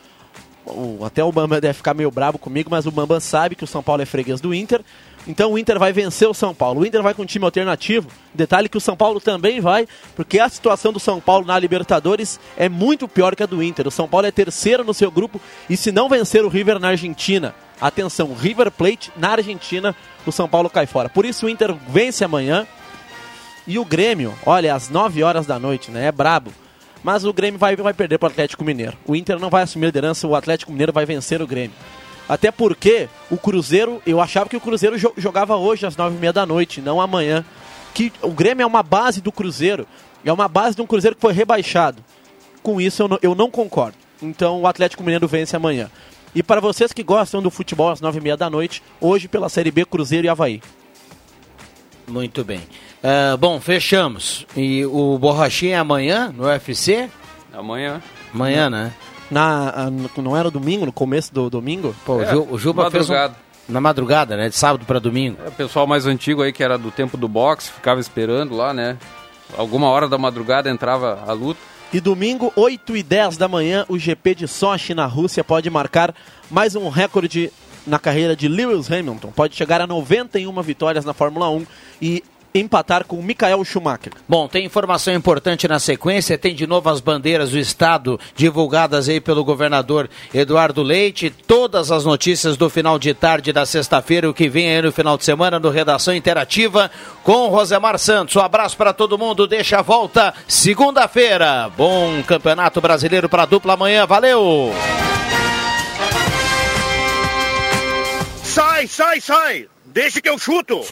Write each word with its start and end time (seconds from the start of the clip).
O- 0.66 1.06
até 1.06 1.24
o 1.24 1.32
Bamba 1.32 1.58
deve 1.58 1.72
ficar 1.72 1.94
meio 1.94 2.10
brabo 2.10 2.36
comigo, 2.38 2.68
mas 2.70 2.84
o 2.84 2.90
Bamba 2.90 3.18
sabe 3.18 3.54
que 3.54 3.64
o 3.64 3.66
São 3.66 3.82
Paulo 3.82 4.02
é 4.02 4.04
freguês 4.04 4.42
do 4.42 4.52
Inter. 4.52 4.82
Então 5.26 5.52
o 5.52 5.58
Inter 5.58 5.78
vai 5.78 5.90
vencer 5.90 6.28
o 6.28 6.34
São 6.34 6.54
Paulo. 6.54 6.82
O 6.82 6.86
Inter 6.86 7.02
vai 7.02 7.14
com 7.14 7.22
um 7.22 7.26
time 7.26 7.46
alternativo. 7.46 8.10
Detalhe 8.34 8.68
que 8.68 8.76
o 8.76 8.80
São 8.80 8.94
Paulo 8.94 9.20
também 9.22 9.62
vai, 9.62 9.88
porque 10.14 10.38
a 10.38 10.50
situação 10.50 10.92
do 10.92 11.00
São 11.00 11.18
Paulo 11.18 11.46
na 11.46 11.58
Libertadores 11.58 12.38
é 12.58 12.68
muito 12.68 13.08
pior 13.08 13.34
que 13.34 13.42
a 13.42 13.46
do 13.46 13.62
Inter. 13.62 13.88
O 13.88 13.90
São 13.90 14.06
Paulo 14.06 14.26
é 14.26 14.30
terceiro 14.30 14.84
no 14.84 14.92
seu 14.92 15.10
grupo 15.10 15.40
e 15.70 15.78
se 15.78 15.90
não 15.90 16.10
vencer 16.10 16.44
o 16.44 16.48
River 16.48 16.78
na 16.78 16.88
Argentina, 16.88 17.54
atenção, 17.80 18.32
River 18.34 18.70
Plate 18.70 19.10
na 19.16 19.30
Argentina, 19.30 19.94
o 20.26 20.32
São 20.32 20.48
Paulo 20.48 20.68
cai 20.70 20.86
fora. 20.86 21.08
Por 21.08 21.24
isso 21.24 21.46
o 21.46 21.48
Inter 21.48 21.74
vence 21.88 22.24
amanhã. 22.24 22.66
E 23.66 23.78
o 23.78 23.84
Grêmio, 23.84 24.34
olha, 24.46 24.74
às 24.74 24.88
9 24.88 25.22
horas 25.22 25.46
da 25.46 25.58
noite, 25.58 25.90
né? 25.90 26.06
É 26.06 26.12
brabo. 26.12 26.50
Mas 27.04 27.24
o 27.24 27.32
Grêmio 27.32 27.58
vai, 27.60 27.76
vai 27.76 27.92
perder 27.92 28.18
para 28.18 28.28
o 28.28 28.30
Atlético 28.32 28.64
Mineiro. 28.64 28.96
O 29.06 29.14
Inter 29.14 29.38
não 29.38 29.50
vai 29.50 29.62
assumir 29.62 29.84
a 29.84 29.88
liderança, 29.88 30.26
o 30.26 30.34
Atlético 30.34 30.72
Mineiro 30.72 30.92
vai 30.92 31.04
vencer 31.04 31.40
o 31.42 31.46
Grêmio. 31.46 31.76
Até 32.28 32.50
porque 32.50 33.08
o 33.30 33.36
Cruzeiro, 33.36 34.02
eu 34.06 34.20
achava 34.20 34.48
que 34.48 34.56
o 34.56 34.60
Cruzeiro 34.60 34.98
jo- 34.98 35.12
jogava 35.16 35.56
hoje 35.56 35.86
às 35.86 35.96
9h30 35.96 36.32
da 36.32 36.44
noite, 36.46 36.80
não 36.80 37.00
amanhã. 37.00 37.44
Que 37.94 38.12
o 38.22 38.30
Grêmio 38.30 38.62
é 38.62 38.66
uma 38.66 38.82
base 38.82 39.20
do 39.20 39.30
Cruzeiro. 39.32 39.86
É 40.24 40.32
uma 40.32 40.48
base 40.48 40.74
de 40.76 40.82
um 40.82 40.86
Cruzeiro 40.86 41.14
que 41.16 41.22
foi 41.22 41.32
rebaixado. 41.32 42.02
Com 42.62 42.80
isso 42.80 43.02
eu 43.02 43.08
não, 43.08 43.18
eu 43.22 43.34
não 43.34 43.50
concordo. 43.50 43.96
Então 44.20 44.60
o 44.62 44.66
Atlético 44.66 45.02
Mineiro 45.02 45.28
vence 45.28 45.54
amanhã. 45.56 45.90
E 46.34 46.42
para 46.42 46.60
vocês 46.60 46.92
que 46.92 47.02
gostam 47.02 47.42
do 47.42 47.50
futebol 47.50 47.88
às 47.90 48.00
9h30 48.00 48.36
da 48.36 48.50
noite, 48.50 48.82
hoje 49.00 49.26
pela 49.28 49.48
Série 49.48 49.70
B, 49.70 49.84
Cruzeiro 49.84 50.26
e 50.26 50.28
Havaí. 50.28 50.62
Muito 52.06 52.44
bem. 52.44 52.60
Ah, 53.02 53.36
bom, 53.36 53.60
fechamos. 53.60 54.46
E 54.56 54.84
o 54.86 55.18
Borrachinha 55.18 55.76
é 55.76 55.78
amanhã 55.78 56.32
no 56.34 56.44
UFC? 56.44 57.08
Amanhã. 57.52 58.00
Amanhã, 58.32 58.70
né? 58.70 58.92
Na, 59.30 59.70
a- 59.84 59.90
no- 59.90 60.10
não 60.18 60.36
era 60.36 60.50
domingo, 60.50 60.86
no 60.86 60.92
começo 60.92 61.32
do 61.32 61.50
domingo? 61.50 61.94
Pô, 62.04 62.14
o 62.16 62.22
É, 62.22 62.34
o 62.34 62.56
Juba 62.58 62.90
fez 62.90 63.08
um- 63.10 63.12
madrugada. 63.12 63.36
na 63.68 63.80
madrugada, 63.80 64.36
né? 64.36 64.48
De 64.48 64.54
sábado 64.56 64.84
para 64.86 64.98
domingo. 64.98 65.36
É, 65.44 65.48
o 65.48 65.52
pessoal 65.52 65.86
mais 65.86 66.06
antigo 66.06 66.42
aí, 66.42 66.52
que 66.52 66.62
era 66.62 66.78
do 66.78 66.90
tempo 66.90 67.16
do 67.16 67.28
boxe, 67.28 67.70
ficava 67.70 68.00
esperando 68.00 68.56
lá, 68.56 68.72
né? 68.72 68.96
Alguma 69.56 69.88
hora 69.88 70.08
da 70.08 70.16
madrugada 70.18 70.70
entrava 70.70 71.22
a 71.26 71.32
luta. 71.32 71.60
E 71.90 72.00
domingo, 72.00 72.52
8 72.54 72.98
e 72.98 73.02
10 73.02 73.38
da 73.38 73.48
manhã, 73.48 73.86
o 73.88 73.98
GP 73.98 74.34
de 74.34 74.46
Sochi 74.46 74.92
na 74.92 75.06
Rússia 75.06 75.42
pode 75.42 75.70
marcar 75.70 76.14
mais 76.50 76.76
um 76.76 76.90
recorde 76.90 77.50
na 77.86 77.98
carreira 77.98 78.36
de 78.36 78.46
Lewis 78.46 78.92
Hamilton. 78.92 79.30
Pode 79.30 79.56
chegar 79.56 79.80
a 79.80 79.86
91 79.86 80.60
vitórias 80.60 81.06
na 81.06 81.14
Fórmula 81.14 81.48
1 81.48 81.66
e 82.02 82.22
empatar 82.54 83.04
com 83.04 83.18
o 83.18 83.22
Mikael 83.22 83.64
Schumacher. 83.64 84.12
Bom, 84.28 84.48
tem 84.48 84.64
informação 84.64 85.14
importante 85.14 85.68
na 85.68 85.78
sequência, 85.78 86.38
tem 86.38 86.54
de 86.54 86.66
novo 86.66 86.88
as 86.88 87.00
bandeiras 87.00 87.50
do 87.50 87.58
Estado 87.58 88.18
divulgadas 88.34 89.08
aí 89.08 89.20
pelo 89.20 89.44
governador 89.44 90.08
Eduardo 90.32 90.82
Leite, 90.82 91.30
todas 91.30 91.90
as 91.90 92.04
notícias 92.04 92.56
do 92.56 92.70
final 92.70 92.98
de 92.98 93.14
tarde 93.14 93.52
da 93.52 93.66
sexta-feira, 93.66 94.28
o 94.28 94.34
que 94.34 94.48
vem 94.48 94.68
aí 94.68 94.82
no 94.82 94.92
final 94.92 95.16
de 95.16 95.24
semana 95.24 95.58
no 95.58 95.70
Redação 95.70 96.14
Interativa 96.14 96.90
com 97.22 97.48
Rosemar 97.48 97.98
Santos. 97.98 98.36
Um 98.36 98.40
abraço 98.40 98.76
para 98.76 98.92
todo 98.92 99.18
mundo, 99.18 99.46
deixa 99.46 99.78
a 99.78 99.82
volta 99.82 100.34
segunda-feira. 100.46 101.70
Bom 101.76 102.22
Campeonato 102.26 102.80
Brasileiro 102.80 103.28
para 103.28 103.44
dupla 103.44 103.74
amanhã, 103.74 104.06
valeu! 104.06 104.72
Sai, 108.42 108.86
sai, 108.86 109.20
sai! 109.20 109.68
Deixa 109.86 110.20
que 110.20 110.28
eu 110.28 110.38
chuto! 110.38 110.80